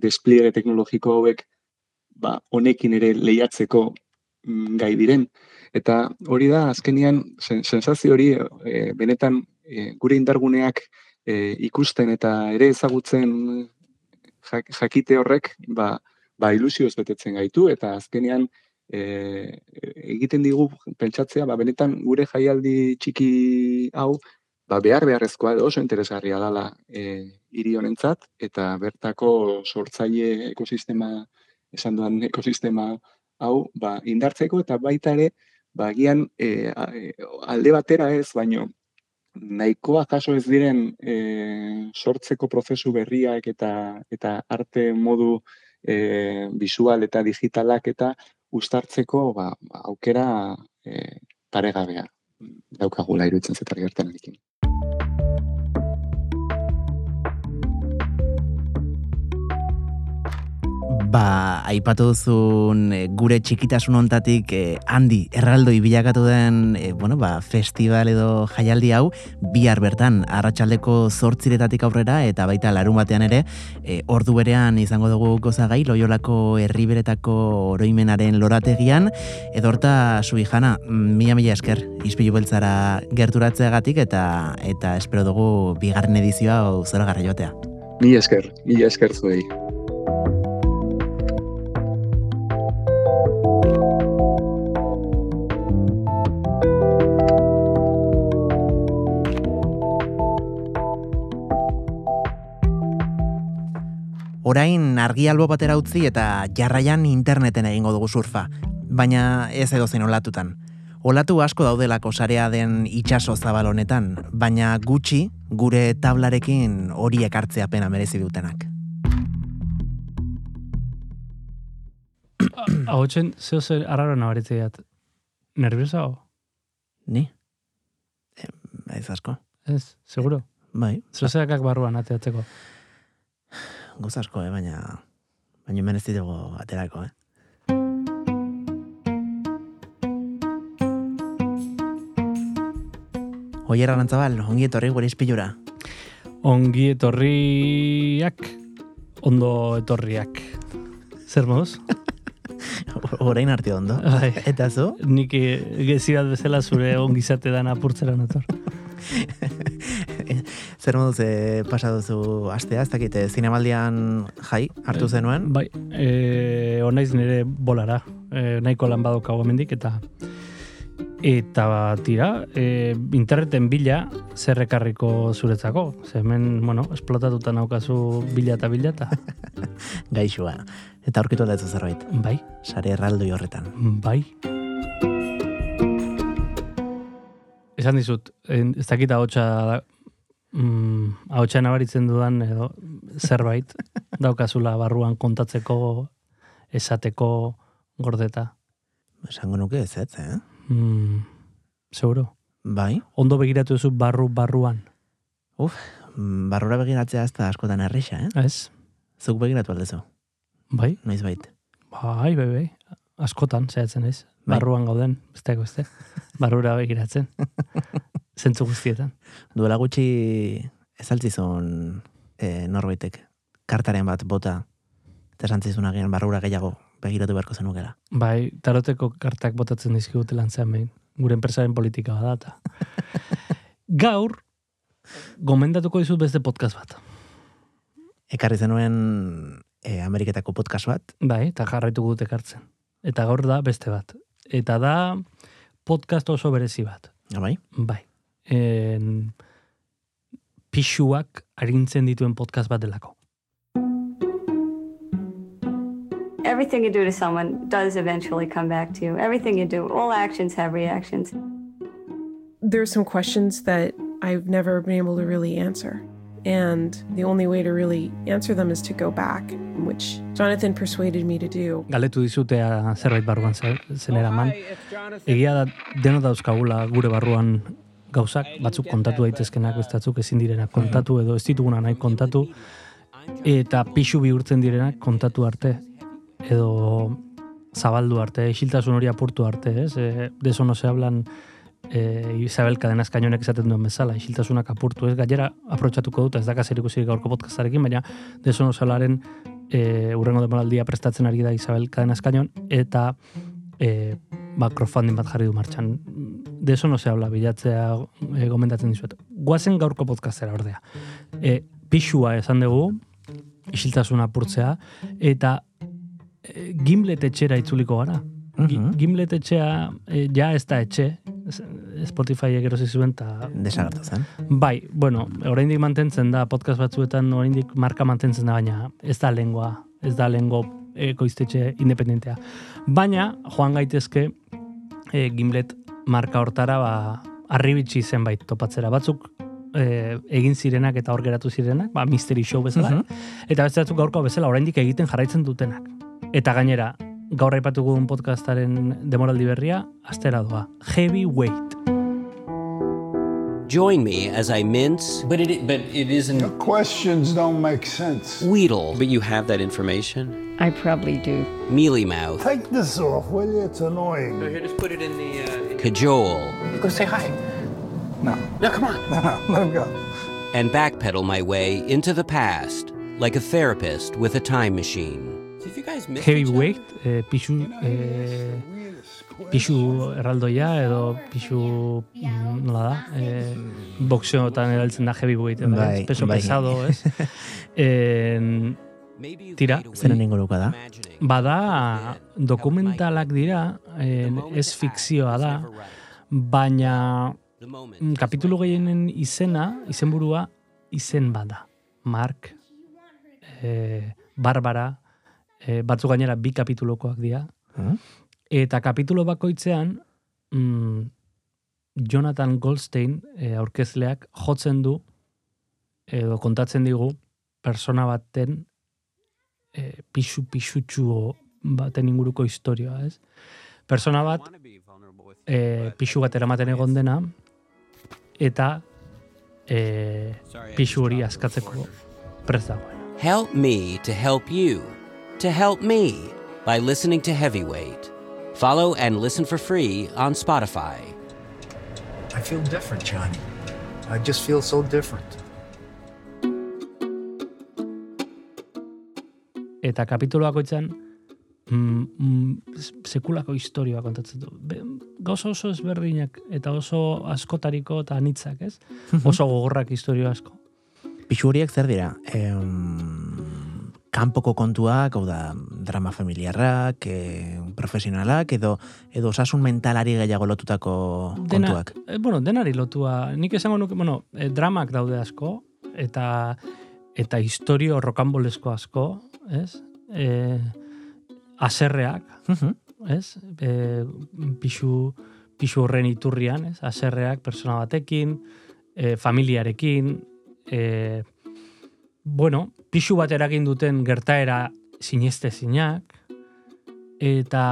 despliegue 0.03 0.51
teknologiko 0.57 1.15
hauek 1.21 1.45
ba, 2.11 2.41
honekin 2.51 2.97
ere 2.99 3.13
lehiatzeko 3.15 3.85
mm, 4.47 4.77
gai 4.81 4.95
diren. 4.99 5.29
Eta 5.77 5.97
hori 6.33 6.49
da, 6.49 6.67
azkenian, 6.73 7.23
sen, 7.43 7.63
sensazio 7.65 8.15
hori, 8.15 8.31
eh, 8.65 8.93
benetan, 8.97 9.43
eh, 9.65 9.93
gure 10.01 10.17
indarguneak 10.17 10.81
eh, 11.27 11.57
ikusten 11.69 12.13
eta 12.15 12.53
ere 12.55 12.69
ezagutzen 12.73 13.33
jakite 14.81 15.19
horrek, 15.19 15.57
ba, 15.69 15.97
ba 16.39 16.53
ilusioz 16.55 16.95
betetzen 16.97 17.35
gaitu, 17.35 17.67
eta 17.69 17.97
azkenean, 17.97 18.47
e, 18.89 19.01
egiten 20.17 20.45
digu 20.45 20.69
pentsatzea, 20.99 21.47
ba, 21.47 21.57
benetan 21.59 21.97
gure 22.05 22.27
jaialdi 22.31 22.97
txiki 23.03 23.31
hau, 23.95 24.13
ba, 24.71 24.81
behar 24.85 25.07
beharrezkoa 25.09 25.57
oso 25.65 25.83
interesgarria 25.83 26.39
dela 26.43 26.69
e, 26.89 27.03
hiri 27.51 27.77
honentzat. 27.79 28.29
Eta 28.39 28.75
bertako 28.83 29.63
sortzaile 29.65 30.53
ekosistema, 30.53 31.11
esan 31.75 31.99
duan 31.99 32.23
ekosistema 32.29 32.93
hau, 33.43 33.67
ba, 33.75 33.97
indartzeko 34.05 34.63
eta 34.65 34.79
baita 34.83 35.15
ere, 35.17 35.33
ba, 35.77 35.93
gian 35.95 36.27
e, 36.39 36.73
alde 37.53 37.73
batera 37.77 38.11
ez, 38.15 38.29
baino, 38.35 38.67
nahikoa 39.37 40.07
jaso 40.11 40.35
ez 40.37 40.45
diren 40.47 40.81
e, 41.01 41.15
sortzeko 41.95 42.49
prozesu 42.49 42.93
berriak 42.93 43.47
eta 43.53 43.71
eta 44.13 44.39
arte 44.49 44.93
modu 44.93 45.37
e, 45.83 46.49
visual 46.65 47.05
eta 47.05 47.23
digitalak 47.27 47.89
eta 47.93 48.15
ustartzeko 48.57 49.33
ba, 49.37 49.51
aukera 49.85 50.27
e, 50.85 51.21
paregabea 51.53 52.07
daukagula 52.81 53.27
iruditzen 53.29 53.57
zetar 53.57 53.81
gertan 53.85 54.13
Ba, 61.17 61.63
aipatu 61.65 62.11
duzun 62.11 62.91
e, 62.93 62.97
gure 63.17 63.39
txikitasun 63.41 63.95
ontatik 63.97 64.51
e, 64.53 64.59
handi 64.85 65.23
erraldoi 65.33 65.79
bilakatu 65.81 66.27
den 66.27 66.75
e, 66.77 66.91
bueno, 66.93 67.17
ba, 67.17 67.39
festival 67.41 68.11
edo 68.11 68.27
jaialdi 68.51 68.91
hau 68.93 69.07
bihar 69.55 69.81
bertan 69.81 70.19
arratsaldeko 70.29 70.99
zortziretatik 71.09 71.87
aurrera 71.89 72.19
eta 72.29 72.45
baita 72.51 72.75
larun 72.77 72.99
batean 73.01 73.25
ere 73.25 73.39
e, 73.81 74.03
ordu 74.13 74.35
berean 74.37 74.77
izango 74.83 75.09
dugu 75.09 75.31
gozagai 75.47 75.87
loiolako 75.89 76.59
herriberetako 76.61 77.37
oroimenaren 77.71 78.37
lorategian 78.43 79.09
edo 79.55 79.73
horta 79.73 79.95
sui 80.21 80.45
jana 80.45 80.75
mila 80.85 81.39
mila 81.39 81.57
esker 81.57 81.81
izpilu 82.05 82.37
beltzara 82.37 82.75
gerturatzeagatik 83.17 84.05
eta 84.05 84.27
eta 84.69 84.99
espero 85.01 85.25
dugu 85.25 85.49
bigarren 85.81 86.21
edizioa 86.21 86.61
zora 86.85 87.09
garra 87.09 87.25
joatea. 87.25 87.55
Mila 88.05 88.21
esker, 88.21 88.53
mila 88.69 88.93
esker 88.93 89.17
zuei. 89.17 89.41
Orain 104.47 104.95
argi 105.03 105.25
albo 105.27 105.49
batera 105.51 105.75
utzi 105.75 106.05
eta 106.07 106.47
jarraian 106.55 107.03
interneten 107.11 107.67
egingo 107.67 107.91
dugu 107.91 108.07
surfa, 108.07 108.45
baina 108.87 109.51
ez 109.51 109.73
edo 109.75 109.89
zein 109.91 110.05
olatutan. 110.07 110.53
Olatu 111.03 111.41
asko 111.43 111.65
daudelako 111.67 112.13
sarea 112.13 112.45
den 112.53 112.85
itxaso 112.87 113.35
zabal 113.35 113.67
honetan, 113.67 114.13
baina 114.31 114.69
gutxi 114.85 115.33
gure 115.51 115.81
tablarekin 115.99 116.93
hori 116.95 117.25
ekartzea 117.27 117.67
pena 117.73 117.89
merezi 117.91 118.23
dutenak. 118.23 118.63
Hau 122.93 123.03
txen, 123.03 123.35
zeo 123.43 123.59
zer 123.61 123.83
arraro 123.91 124.15
nabaritzeat. 124.15 124.79
Nerviosa 125.59 126.07
ho? 126.07 126.23
Ni? 127.11 127.27
ez 128.95 129.11
asko. 129.11 129.41
Ez, 129.67 129.97
seguro? 130.07 130.45
Bai. 130.71 131.03
Zeo 131.11 131.27
zerakak 131.27 131.67
barruan 131.67 131.99
ateatzeko? 131.99 132.47
Goz 134.01 134.17
asko, 134.21 134.43
eh, 134.45 134.51
baina 134.51 134.81
baina 135.67 135.81
hemen 135.81 135.97
ez 135.97 136.05
ditugu 136.05 136.35
aterako, 136.61 137.05
eh. 137.05 137.13
Oier 143.67 143.91
Arantzabal, 143.91 144.39
ongi 144.47 144.69
etorri 144.69 144.93
gure 144.95 145.09
izpilura. 145.11 145.49
Ongi 146.47 146.93
etorriak, 146.95 148.45
ondo 149.27 149.51
etorriak. 149.81 150.39
Zer 151.27 151.49
moduz? 151.51 151.81
Horain 153.27 153.51
arti 153.51 153.75
ondo. 153.75 153.99
Bai. 154.05 154.31
Eta 154.47 154.71
zu? 154.71 154.93
Nik 155.03 155.35
gezirat 155.35 156.31
bezala 156.31 156.63
zure 156.63 156.95
ongizate 157.03 157.51
dan 157.51 157.67
apurtzera 157.73 158.15
nator. 158.17 158.47
zer 160.87 160.97
moduz 161.01 161.19
e, 161.19 161.65
pasa 161.67 161.91
duzu 161.91 162.47
astea, 162.55 162.85
ez 162.85 162.91
dakite, 162.93 163.25
eh, 163.27 163.29
zinemaldian 163.29 164.29
jai, 164.39 164.69
hartu 164.87 165.09
eh, 165.09 165.15
zenuen? 165.19 165.49
bai, 165.53 165.65
e, 165.91 166.79
onaiz 166.87 167.11
nire 167.11 167.41
bolara, 167.43 168.05
e, 168.31 168.61
nahiko 168.63 168.87
lan 168.87 169.03
badok 169.03 169.33
hau 169.33 169.41
emendik, 169.43 169.75
eta 169.75 169.97
eta 171.27 171.65
tira, 172.07 172.29
e, 172.55 172.95
interneten 173.19 173.67
bila 173.73 174.05
zerrekarriko 174.37 175.33
zuretzako. 175.35 175.97
Ze 176.05 176.21
hemen, 176.21 176.61
bueno, 176.65 176.85
esplotatuta 176.95 177.53
naukazu 177.57 178.23
bila 178.37 178.55
eta 178.55 178.69
bila 178.69 178.93
eta... 178.95 179.09
Gaixua. 180.17 180.55
Eta 181.03 181.25
aurkitu 181.25 181.49
da 181.49 181.57
zerbait. 181.57 182.05
Bai. 182.23 182.37
Sare 182.63 182.95
erraldoi 182.95 183.33
horretan. 183.33 183.73
Bai. 184.05 184.21
Esan 187.77 187.99
dizut, 187.99 188.31
ez 188.47 188.87
dakita 188.87 189.19
hotxa 189.19 189.83
mm, 190.57 191.31
hau 191.31 191.45
nabaritzen 191.63 192.09
dudan 192.09 192.41
edo 192.43 192.73
zerbait 193.19 193.73
daukazula 194.25 194.77
barruan 194.77 195.17
kontatzeko 195.17 196.09
esateko 196.73 197.57
gordeta. 197.99 198.55
Esango 199.29 199.57
nuke 199.57 199.81
ez 199.81 199.97
ez, 199.97 200.13
eh? 200.19 200.39
Mm, 200.69 201.23
seguro. 201.93 202.37
Bai. 202.65 203.01
Ondo 203.15 203.39
begiratu 203.39 203.75
duzu 203.75 203.91
barru 203.91 204.29
barruan. 204.29 204.83
Uf, 205.57 205.75
mm, 206.17 206.51
barrura 206.51 206.77
begiratzea 206.83 207.25
ez 207.25 207.33
da 207.33 207.49
askotan 207.49 207.81
erresa, 207.81 208.19
eh? 208.27 208.45
Ez. 208.45 208.71
Zuk 209.21 209.39
begiratu 209.41 209.73
aldezu. 209.73 210.03
Bai. 210.71 210.97
Noiz 211.05 211.23
bait. 211.23 211.53
Bai, 211.91 212.35
bai, 212.37 212.47
bai. 212.47 212.67
askotan, 213.17 213.69
zehatzen 213.73 214.05
ez, 214.05 214.27
Bai. 214.45 214.59
barruan 214.59 214.85
gauden, 214.85 215.17
besteak 215.33 215.63
beste, 215.63 215.87
barrura 216.43 216.75
begiratzen, 216.77 217.29
zentzu 218.37 218.67
guztietan. 218.69 219.13
Duela 219.57 219.79
gutxi 219.81 220.07
ez 220.99 221.09
altzizun 221.13 222.03
e, 222.39 222.67
norbaitek 222.69 223.21
kartaren 223.67 224.07
bat 224.07 224.23
bota 224.25 224.61
eta 225.37 225.49
esan 225.49 225.63
zizun 225.63 225.89
agian 225.89 226.11
barrura 226.13 226.41
gehiago 226.41 226.75
begiratu 227.03 227.35
beharko 227.37 227.55
zenukela. 227.55 227.97
Bai, 228.11 228.53
taroteko 228.63 229.13
kartak 229.21 229.57
botatzen 229.57 229.97
dizkigute 229.97 230.37
lantzean 230.37 230.73
behin. 230.73 230.89
Gure 231.17 231.37
enpresaren 231.37 231.75
politika 231.75 232.17
bada 232.17 232.35
eta. 232.37 232.55
Gaur, 234.05 234.39
gomendatuko 235.39 236.01
dizut 236.03 236.21
beste 236.21 236.41
podcast 236.41 236.77
bat. 236.77 236.97
Ekarri 238.33 238.59
zenuen 238.59 238.97
e, 239.85 240.01
Ameriketako 240.03 240.53
podcast 240.57 240.89
bat, 240.91 241.15
Bai, 241.21 241.47
eta 241.53 241.69
jarraitu 241.69 242.03
dut 242.03 242.25
ekartzen. 242.27 242.65
Eta 243.07 243.25
gaur 243.29 243.45
da 243.47 243.61
beste 243.63 243.93
bat. 243.93 244.17
Eta 244.51 244.81
da 244.83 244.97
podcast 245.87 246.29
oso 246.33 246.51
berezi 246.51 246.83
bat. 246.83 247.13
bai? 247.39 247.57
Bai. 247.77 248.03
En, 248.51 249.33
pixuak 250.71 251.43
arintzen 251.57 252.05
dituen 252.07 252.35
podcast 252.35 252.69
bat 252.69 252.81
delako. 252.81 253.15
Everything 256.45 256.85
you 256.85 256.91
do 256.93 257.05
to 257.05 257.13
someone 257.13 257.69
does 257.69 257.97
eventually 257.97 258.47
come 258.47 258.69
back 258.69 258.93
to 258.95 259.05
you. 259.05 259.19
Everything 259.19 259.59
you 259.59 259.67
do, 259.67 259.89
all 259.89 260.13
actions 260.13 260.55
have 260.55 260.73
reactions. 260.73 261.33
There's 262.63 262.91
some 262.91 263.05
questions 263.05 263.63
that 263.65 263.95
I've 264.23 264.47
never 264.49 264.81
been 264.81 264.95
able 264.97 265.17
to 265.17 265.25
really 265.27 265.57
answer. 265.57 266.01
And 266.45 266.97
the 267.17 267.25
only 267.25 267.47
way 267.49 267.63
to 267.65 267.71
really 267.71 268.13
answer 268.29 268.55
them 268.55 268.71
is 268.71 268.81
to 268.83 268.93
go 268.95 269.11
back, 269.11 269.43
which 269.85 270.21
Jonathan 270.35 270.73
persuaded 270.75 271.27
me 271.27 271.39
to 271.39 271.49
do. 271.49 271.85
Galetu 271.91 272.23
dizutea 272.23 272.95
zerbait 272.97 273.25
barruan 273.27 273.53
ze- 273.55 273.79
zen 273.95 274.15
eraman. 274.17 274.53
Egia 275.27 275.53
da, 275.53 275.65
deno 276.03 276.21
dauzkagula 276.21 276.87
gure 276.87 277.11
barruan 277.11 277.61
gauzak, 278.13 278.47
batzuk 278.63 278.89
kontatu 278.91 279.27
daitezkenak, 279.27 279.77
beste 279.77 279.99
batzuk 279.99 280.19
ezin 280.23 280.39
direnak 280.39 280.73
kontatu, 280.73 281.21
edo 281.21 281.37
ez 281.37 281.45
dituguna 281.45 281.81
nahi 281.81 281.97
kontatu, 282.01 282.47
eta 283.45 283.85
pixu 283.95 284.21
bihurtzen 284.23 284.63
direnak 284.63 284.99
kontatu 285.03 285.47
arte, 285.47 285.77
edo 286.51 286.71
zabaldu 287.77 288.21
arte, 288.23 288.49
isiltasun 288.51 288.97
hori 288.97 289.11
apurtu 289.11 289.45
arte, 289.45 289.75
ez? 289.85 289.93
E, 289.97 290.31
de 290.31 290.51
eso 290.51 290.65
no 290.65 290.75
se 290.75 290.87
hablan 290.87 291.25
e, 291.91 292.37
Isabel 292.41 292.79
Cadenas 292.79 293.11
Kainonek 293.11 293.43
esaten 293.43 293.69
duen 293.69 293.83
bezala, 293.83 294.17
isiltasunak 294.17 294.71
apurtu, 294.73 295.11
ez? 295.11 295.17
Gainera, 295.19 295.51
aprotxatuko 295.77 296.27
dut, 296.27 296.41
ez 296.41 296.47
dakaz 296.47 296.71
erikusirik 296.73 297.09
gaurko 297.11 297.31
podcastarekin, 297.35 297.83
baina 297.83 298.03
de 298.43 298.51
eso 298.51 298.65
no 298.65 298.73
se 298.73 298.85
hablaren 298.85 299.21
e, 299.71 300.15
urrengo 300.17 300.41
demoraldia 300.45 300.85
prestatzen 300.85 301.27
ari 301.27 301.43
da 301.43 301.53
Isabel 301.53 301.91
Cadenas 301.91 302.23
Kainon, 302.23 302.51
eta 302.71 303.11
e, 303.79 304.17
ba, 304.57 304.71
crowdfunding 304.71 305.17
bat 305.17 305.27
jarri 305.29 305.47
du 305.47 305.53
martxan. 305.53 305.99
De 306.61 306.73
eso 306.73 306.89
no 306.89 306.99
se 306.99 307.11
habla, 307.11 307.29
bilatzea 307.29 307.97
e, 308.37 308.49
gomendatzen 308.49 308.91
dizuet. 308.91 309.15
Guazen 309.31 309.79
gaurko 309.79 310.07
podcastera 310.07 310.55
ordea. 310.55 310.81
E, 311.43 311.63
pixua 311.91 312.37
esan 312.39 312.61
dugu, 312.61 312.93
isiltasuna 313.73 314.25
apurtzea, 314.31 314.77
eta 315.21 315.63
e, 316.43 316.73
Gimlet 316.85 317.25
etxera 317.25 317.59
itzuliko 317.59 317.99
gara. 318.05 318.21
Gi- 318.57 318.79
Mhm. 318.79 318.93
Gimlet 318.97 319.33
etxea 319.37 319.91
e, 320.09 320.29
ja 320.35 320.53
ez 320.55 320.65
da 320.67 320.81
etxe, 320.81 321.19
Spotify 322.07 322.55
egerosi 322.57 322.87
zuen, 322.87 323.11
eta 323.11 323.49
Desagertu 323.55 324.03
zen. 324.05 324.25
Bai, 324.49 324.87
bueno, 324.93 325.29
oraindik 325.47 325.79
mantentzen 325.79 326.31
da, 326.33 326.47
podcast 326.47 326.81
batzuetan 326.81 327.33
oraindik 327.33 327.75
marka 327.75 328.05
mantentzen 328.05 328.47
da, 328.47 328.53
baina 328.57 328.91
ez 329.03 329.19
da 329.19 329.31
lengua, 329.31 329.85
ez 330.03 330.17
da 330.17 330.29
lengo 330.29 330.65
ekoiztetxe 330.97 331.75
independentea. 331.79 332.37
Baina, 332.87 333.37
joan 333.57 333.75
gaitezke, 333.75 334.31
e, 335.13 335.31
Gimlet 335.31 335.75
marka 336.07 336.41
hortara, 336.41 336.79
ba, 336.79 337.23
arribitsi 337.49 338.03
zenbait 338.03 338.45
topatzera. 338.47 338.91
Batzuk 338.91 339.29
e, 339.75 340.19
egin 340.31 340.55
zirenak 340.55 340.97
eta 340.97 341.13
hor 341.13 341.23
geratu 341.23 341.51
zirenak, 341.51 341.93
ba, 341.93 342.05
mystery 342.07 342.45
show 342.45 342.63
bezala, 342.63 342.91
Mhm. 342.91 343.05
eta 343.49 343.63
beste 343.63 343.81
batzuk 343.81 343.97
gaurko 343.99 344.23
bezala 344.23 344.49
oraindik 344.49 344.79
egiten 344.79 345.07
jarraitzen 345.07 345.43
dutenak. 345.45 345.83
Eta 346.33 346.53
gainera, 346.55 346.97
gaur 347.31 347.55
aipatu 347.55 347.83
dugun 347.83 348.07
podcastaren 348.07 348.97
demoraldi 349.11 349.45
berria, 349.45 349.87
astera 350.05 350.43
doa. 350.43 350.69
Heavyweight. 350.95 351.96
Join 353.67 354.05
me 354.05 354.29
as 354.29 354.49
I 354.51 354.63
mince, 354.63 355.23
But 355.23 355.41
it, 355.41 355.67
but 355.67 355.81
it 355.81 356.11
isn't. 356.11 356.59
Questions 356.61 357.33
don't 357.33 357.61
make 357.61 357.85
sense. 357.85 358.41
wheedle, 358.43 358.97
But 358.97 359.09
you 359.09 359.21
have 359.21 359.49
that 359.49 359.61
information? 359.61 360.57
I 360.61 360.71
probably 360.71 361.19
do. 361.19 361.45
mealy 361.69 362.05
mouth, 362.05 362.43
Take 362.43 362.71
this 362.71 362.99
off, 363.01 363.29
will 363.29 363.53
you? 363.53 363.63
It's 363.63 363.81
annoying. 363.81 364.41
Here, 364.41 364.61
just 364.61 364.77
put 364.77 364.93
it 364.93 365.03
in 365.03 365.17
the. 365.19 365.75
Uh, 365.75 365.79
cajole, 365.79 366.41
go 366.81 366.89
say 366.89 367.05
hi. 367.05 367.29
No, 368.23 368.35
No, 368.61 368.71
come 368.71 368.85
on. 368.85 369.11
no, 369.11 369.21
no, 369.21 369.53
let 369.53 369.63
him 369.67 369.73
go. 369.73 369.85
and 370.55 370.71
backpedal 370.71 371.25
my 371.25 371.43
way 371.43 371.87
into 371.89 372.15
the 372.15 372.25
past 372.25 372.93
like 373.19 373.35
a 373.37 373.41
therapist 373.41 374.17
with 374.17 374.35
a 374.37 374.41
time 374.41 374.75
machine. 374.77 375.36
Other. 375.85 376.23
heavyweight, 376.25 376.81
eh, 377.05 377.23
pixu, 377.31 377.59
eh, 377.83 378.61
pixu 379.51 379.77
erraldoia 380.17 380.71
edo 380.85 381.19
pixu, 381.33 382.05
mm, 382.15 382.65
nola 382.65 382.83
da, 382.89 383.07
eh, 383.21 383.55
boxeotan 384.01 384.73
erabiltzen 384.73 385.05
da 385.05 385.13
heavyweight, 385.13 385.61
eh, 385.61 385.67
Bai, 385.67 386.01
ez? 386.01 386.07
peso 386.07 386.27
bai. 386.27 386.39
pesado, 386.41 386.87
ez? 386.87 387.03
You 389.19 389.55
Tira, 389.57 389.81
zeren 389.95 390.21
inguruko 390.21 390.59
da? 390.61 390.75
bada 391.21 392.19
dokumentalak 392.37 393.31
dira, 393.33 393.79
en, 393.99 394.43
ez 394.55 394.75
fikzioa 394.77 395.39
da, 395.41 395.53
baina 396.29 397.33
mm, 397.61 398.13
kapitulu 398.21 398.59
gehienen 398.61 399.09
izena, 399.09 399.81
izenburua, 399.89 400.51
izen 400.91 401.33
bada. 401.33 401.63
Mark, 402.05 402.53
eh, 403.63 404.13
Barbara, 404.37 405.01
eh, 405.61 405.83
batzu 405.83 406.09
gainera 406.09 406.37
bi 406.37 406.53
kapitulukoak 406.53 407.19
dira. 407.21 407.47
Eta 408.51 408.81
kapitulo 408.81 409.25
bakoitzean, 409.25 410.01
mm, 410.55 411.03
Jonathan 411.97 412.59
Goldstein 412.59 413.21
eh, 413.37 413.57
aurkezleak 413.57 414.29
jotzen 414.47 414.83
du, 414.83 414.99
edo 416.07 416.39
kontatzen 416.39 416.85
digu, 416.85 417.11
persona 417.63 418.07
baten 418.07 418.61
eh, 419.75 420.03
pixu 420.13 420.45
pixutxu 420.51 421.33
baten 421.77 422.09
inguruko 422.09 422.45
historioa, 422.47 423.01
ez? 423.07 423.19
Persona 423.87 424.23
bat, 424.27 424.47
eh, 425.47 425.93
pixu 425.99 426.21
bat 426.21 426.35
eramaten 426.35 426.71
egon 426.75 426.95
dena, 426.95 427.21
eta 428.39 428.81
eh, 429.67 430.35
I 430.37 430.75
pixu 430.77 431.03
hori 431.07 431.23
askatzeko 431.23 431.73
before. 431.73 432.45
prest 432.47 432.69
dagoena. 432.69 433.03
Help 433.19 433.55
me 433.55 433.99
to 434.05 434.13
help 434.13 434.51
you, 434.51 434.83
to 435.41 435.51
help 435.51 435.83
me 435.83 436.31
by 436.65 436.79
listening 436.79 437.21
to 437.23 437.35
Heavyweight. 437.35 438.11
Follow 438.55 438.95
and 438.95 439.21
listen 439.21 439.45
for 439.45 439.59
free 439.59 440.09
on 440.17 440.33
Spotify. 440.33 440.99
I 442.35 442.41
feel 442.41 442.63
different, 442.63 443.05
Johnny. 443.05 443.39
I 444.09 444.19
just 444.19 444.43
feel 444.47 444.63
so 444.63 444.83
different. 444.83 445.37
eta 449.87 450.07
kapitulo 450.07 450.47
bakoitzan 450.47 450.89
mm, 451.71 452.05
mm, 452.19 452.77
sekulako 453.07 453.55
historioa 453.57 454.03
kontatzen 454.03 454.43
du. 454.43 454.51
Be, 454.53 454.81
gauza 455.27 455.51
oso 455.53 455.71
ezberdinak 455.75 456.41
eta 456.59 456.73
oso 456.75 457.01
askotariko 457.33 458.03
eta 458.05 458.19
anitzak, 458.21 458.63
ez? 458.63 458.79
Oso 459.31 459.47
gogorrak 459.47 459.91
historio 459.95 460.31
asko. 460.31 460.55
Pixu 461.27 461.51
horiek 461.51 461.73
zer 461.73 461.89
dira? 461.91 462.13
Em, 462.35 463.26
kanpoko 464.17 464.55
kontuak, 464.57 465.17
hau 465.19 465.25
da, 465.29 465.53
drama 465.87 466.13
familiarrak, 466.15 467.05
e, 467.07 467.61
profesionalak, 467.77 468.55
edo, 468.57 468.77
edo 469.13 469.31
osasun 469.35 469.61
mentalari 469.65 470.17
gehiago 470.17 470.49
lotutako 470.49 470.97
Dena, 471.37 471.69
kontuak. 471.69 471.93
eh, 472.07 472.19
bueno, 472.19 472.41
denari 472.41 472.73
lotua. 472.73 473.37
Nik 473.37 473.55
esango 473.59 473.79
nuke, 473.79 473.95
bueno, 473.95 474.25
eh, 474.33 474.49
dramak 474.49 474.91
daude 474.95 475.19
asko, 475.21 475.63
eta 475.95 476.57
eta 477.17 477.41
historio 477.41 478.01
rokanbolesko 478.01 478.71
asko, 478.71 479.07
ez? 479.49 479.81
E, 480.13 480.59
aserreak, 481.65 482.23
ez? 483.09 483.39
E, 483.61 484.05
pixu, 484.61 485.15
pixu 485.57 485.87
horren 485.87 486.07
iturrian, 486.07 486.67
ez? 486.73 486.83
Aserreak 486.85 487.41
persona 487.41 487.79
batekin, 487.81 488.37
e, 488.95 489.17
familiarekin, 489.17 490.13
e, 490.69 491.23
bueno, 492.25 492.76
pixu 492.97 493.13
bat 493.19 493.29
eragin 493.29 493.67
duten 493.67 493.99
gertaera 494.09 494.71
sineste 495.05 495.51
zinak, 495.53 496.15
eta 497.21 497.65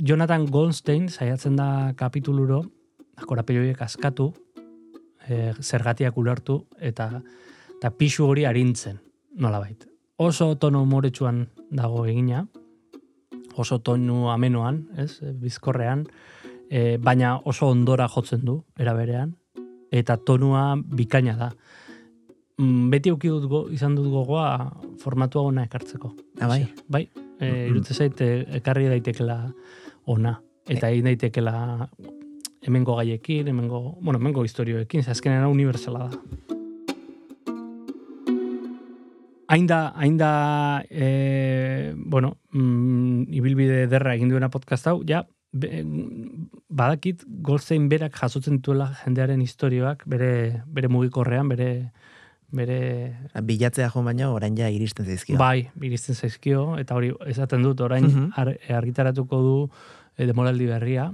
Jonathan 0.00 0.46
Goldstein 0.48 1.10
saiatzen 1.12 1.58
da 1.58 1.92
kapituluro, 1.92 2.62
korapeioiek 3.28 3.82
askatu, 3.84 4.30
e, 5.28 5.52
zergatiak 5.60 6.16
ulertu, 6.16 6.56
eta, 6.80 7.10
eta 7.74 7.90
pixu 7.92 8.30
hori 8.30 8.46
arintzen, 8.48 8.96
nolabait. 9.36 9.84
Oso 10.16 10.54
tono 10.56 10.80
umoretsuan 10.88 11.42
dago 11.68 12.06
egina, 12.08 12.46
oso 13.60 13.82
tonu 13.84 14.30
amenoan, 14.32 14.86
ez, 14.96 15.18
bizkorrean, 15.20 16.06
e, 16.70 16.96
baina 16.96 17.36
oso 17.44 17.68
ondora 17.68 18.08
jotzen 18.08 18.48
du, 18.48 18.62
era 18.80 18.96
berean, 18.96 19.36
eta 19.92 20.16
tonua 20.16 20.70
bikaina 20.80 21.36
da. 21.36 21.52
Mm, 22.60 22.90
Beti 22.92 23.08
auki 23.08 23.30
dut 23.32 23.46
go, 23.48 23.62
izan 23.72 23.94
dut 23.96 24.10
gogoa 24.12 24.52
formatu 25.00 25.40
ona 25.40 25.64
ekartzeko. 25.64 26.12
Ah, 26.40 26.48
bai? 26.50 26.66
Bai, 26.92 27.06
e, 27.40 27.48
irutze 27.70 27.96
zait 27.96 28.20
e, 28.20 28.30
ekarri 28.60 28.90
daitekela 28.90 29.38
ona. 30.12 30.34
Eta 30.70 30.90
egin 30.92 31.08
daitekela 31.08 31.54
hemengo 32.68 32.98
gaiekin, 32.98 33.48
hemengo, 33.48 33.80
bueno, 34.02 34.20
hemengo 34.20 34.44
historioekin, 34.44 35.02
ze 35.02 35.14
azkenean 35.14 35.48
universala 35.48 36.10
da. 36.10 36.20
Hain 39.50 39.66
da, 39.66 39.80
hain 39.96 40.18
da, 40.20 40.84
e, 40.90 41.94
bueno, 41.96 42.36
mm, 42.52 43.24
ibilbide 43.40 43.86
derra 43.90 44.14
egin 44.14 44.28
duena 44.30 44.50
podcast 44.52 44.86
hau, 44.86 45.00
ja, 45.08 45.24
be, 45.50 45.80
badakit 46.68 47.24
Goldstein 47.26 47.88
berak 47.88 48.20
jasotzen 48.20 48.60
dituela 48.60 48.92
jendearen 49.00 49.40
historioak 49.42 50.04
bere, 50.06 50.62
bere 50.68 50.92
mugikorrean, 50.92 51.48
bere, 51.50 51.90
bere 52.52 53.14
Bilatzea 53.46 53.90
jo 53.90 54.02
baina 54.02 54.30
orain 54.32 54.56
ja 54.58 54.68
iristen 54.68 55.06
zaizkio. 55.06 55.38
Bai, 55.38 55.70
iristen 55.82 56.14
zaizkio, 56.14 56.76
eta 56.78 56.94
hori 56.94 57.12
esaten 57.26 57.62
dut, 57.62 57.80
orain 57.80 58.04
Mhm. 58.04 58.30
ar, 58.36 58.54
argitaratuko 58.82 59.42
du 59.42 59.56
e, 60.16 60.26
demoraldi 60.26 60.66
berria. 60.66 61.10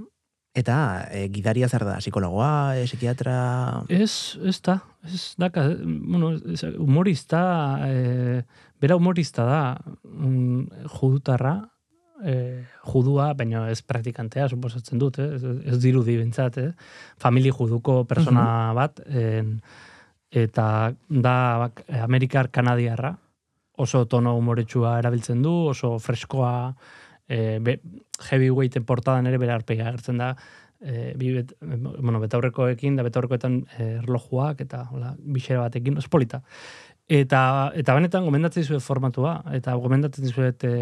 Eta 0.57 1.07
e, 1.13 1.27
gidaria 1.29 1.69
zer 1.69 1.85
da, 1.85 1.97
psikologoa, 2.01 2.77
e, 2.77 2.85
psikiatra... 2.85 3.83
Ez, 3.89 4.37
ez 4.41 4.57
da, 4.65 4.79
ez 5.05 5.35
daka, 5.37 5.67
bueno, 5.85 6.33
ez, 6.33 6.63
humorista, 6.77 7.41
e, 7.85 8.43
bera 8.81 8.95
humorista 8.97 9.45
da, 9.45 9.61
mm, 10.03 10.87
judutarra, 10.97 11.69
e, 12.25 12.63
judua, 12.89 13.33
baina 13.37 13.67
ez 13.69 13.81
praktikantea, 13.85 14.47
suposatzen 14.49 14.97
dut, 14.97 15.19
eh? 15.21 15.35
ez, 15.35 15.43
ez 15.73 15.77
dirudi 15.83 16.17
bintzat, 16.17 16.57
eh? 16.57 16.71
famili 17.21 17.53
juduko 17.53 18.03
persona 18.09 18.73
bat, 18.77 18.99
en, 19.05 19.59
eta 20.31 20.93
da 21.09 21.35
bak, 21.61 21.83
Amerikar 22.03 22.49
Kanadiarra, 22.51 23.15
oso 23.77 24.05
tono 24.09 24.35
humoretsua 24.37 24.97
erabiltzen 24.99 25.41
du, 25.45 25.53
oso 25.71 25.97
freskoa, 25.99 26.73
e, 27.29 27.59
be, 27.61 27.77
heavyweighten 28.31 28.85
portadan 28.85 29.27
ere 29.29 29.37
bere 29.37 29.53
arpegia 29.53 29.87
agertzen 29.91 30.17
da, 30.17 30.31
e, 30.81 31.13
bi 31.17 31.31
bet, 31.35 31.53
bueno, 31.61 32.19
betaurrekoekin, 32.19 32.97
da 32.97 33.05
betaurrekoetan 33.05 33.61
erlojuak, 33.77 34.61
eta 34.65 34.87
hola, 34.91 35.13
bixera 35.21 35.61
batekin, 35.67 35.97
oso 36.01 36.09
polita. 36.09 36.41
Eta, 37.07 37.71
eta 37.77 37.93
benetan 37.95 38.25
gomendatzen 38.27 38.65
dizuet 38.65 38.83
formatua, 38.83 39.37
eta 39.55 39.77
gomendatzen 39.79 40.25
dizuet 40.25 40.63
e, 40.67 40.73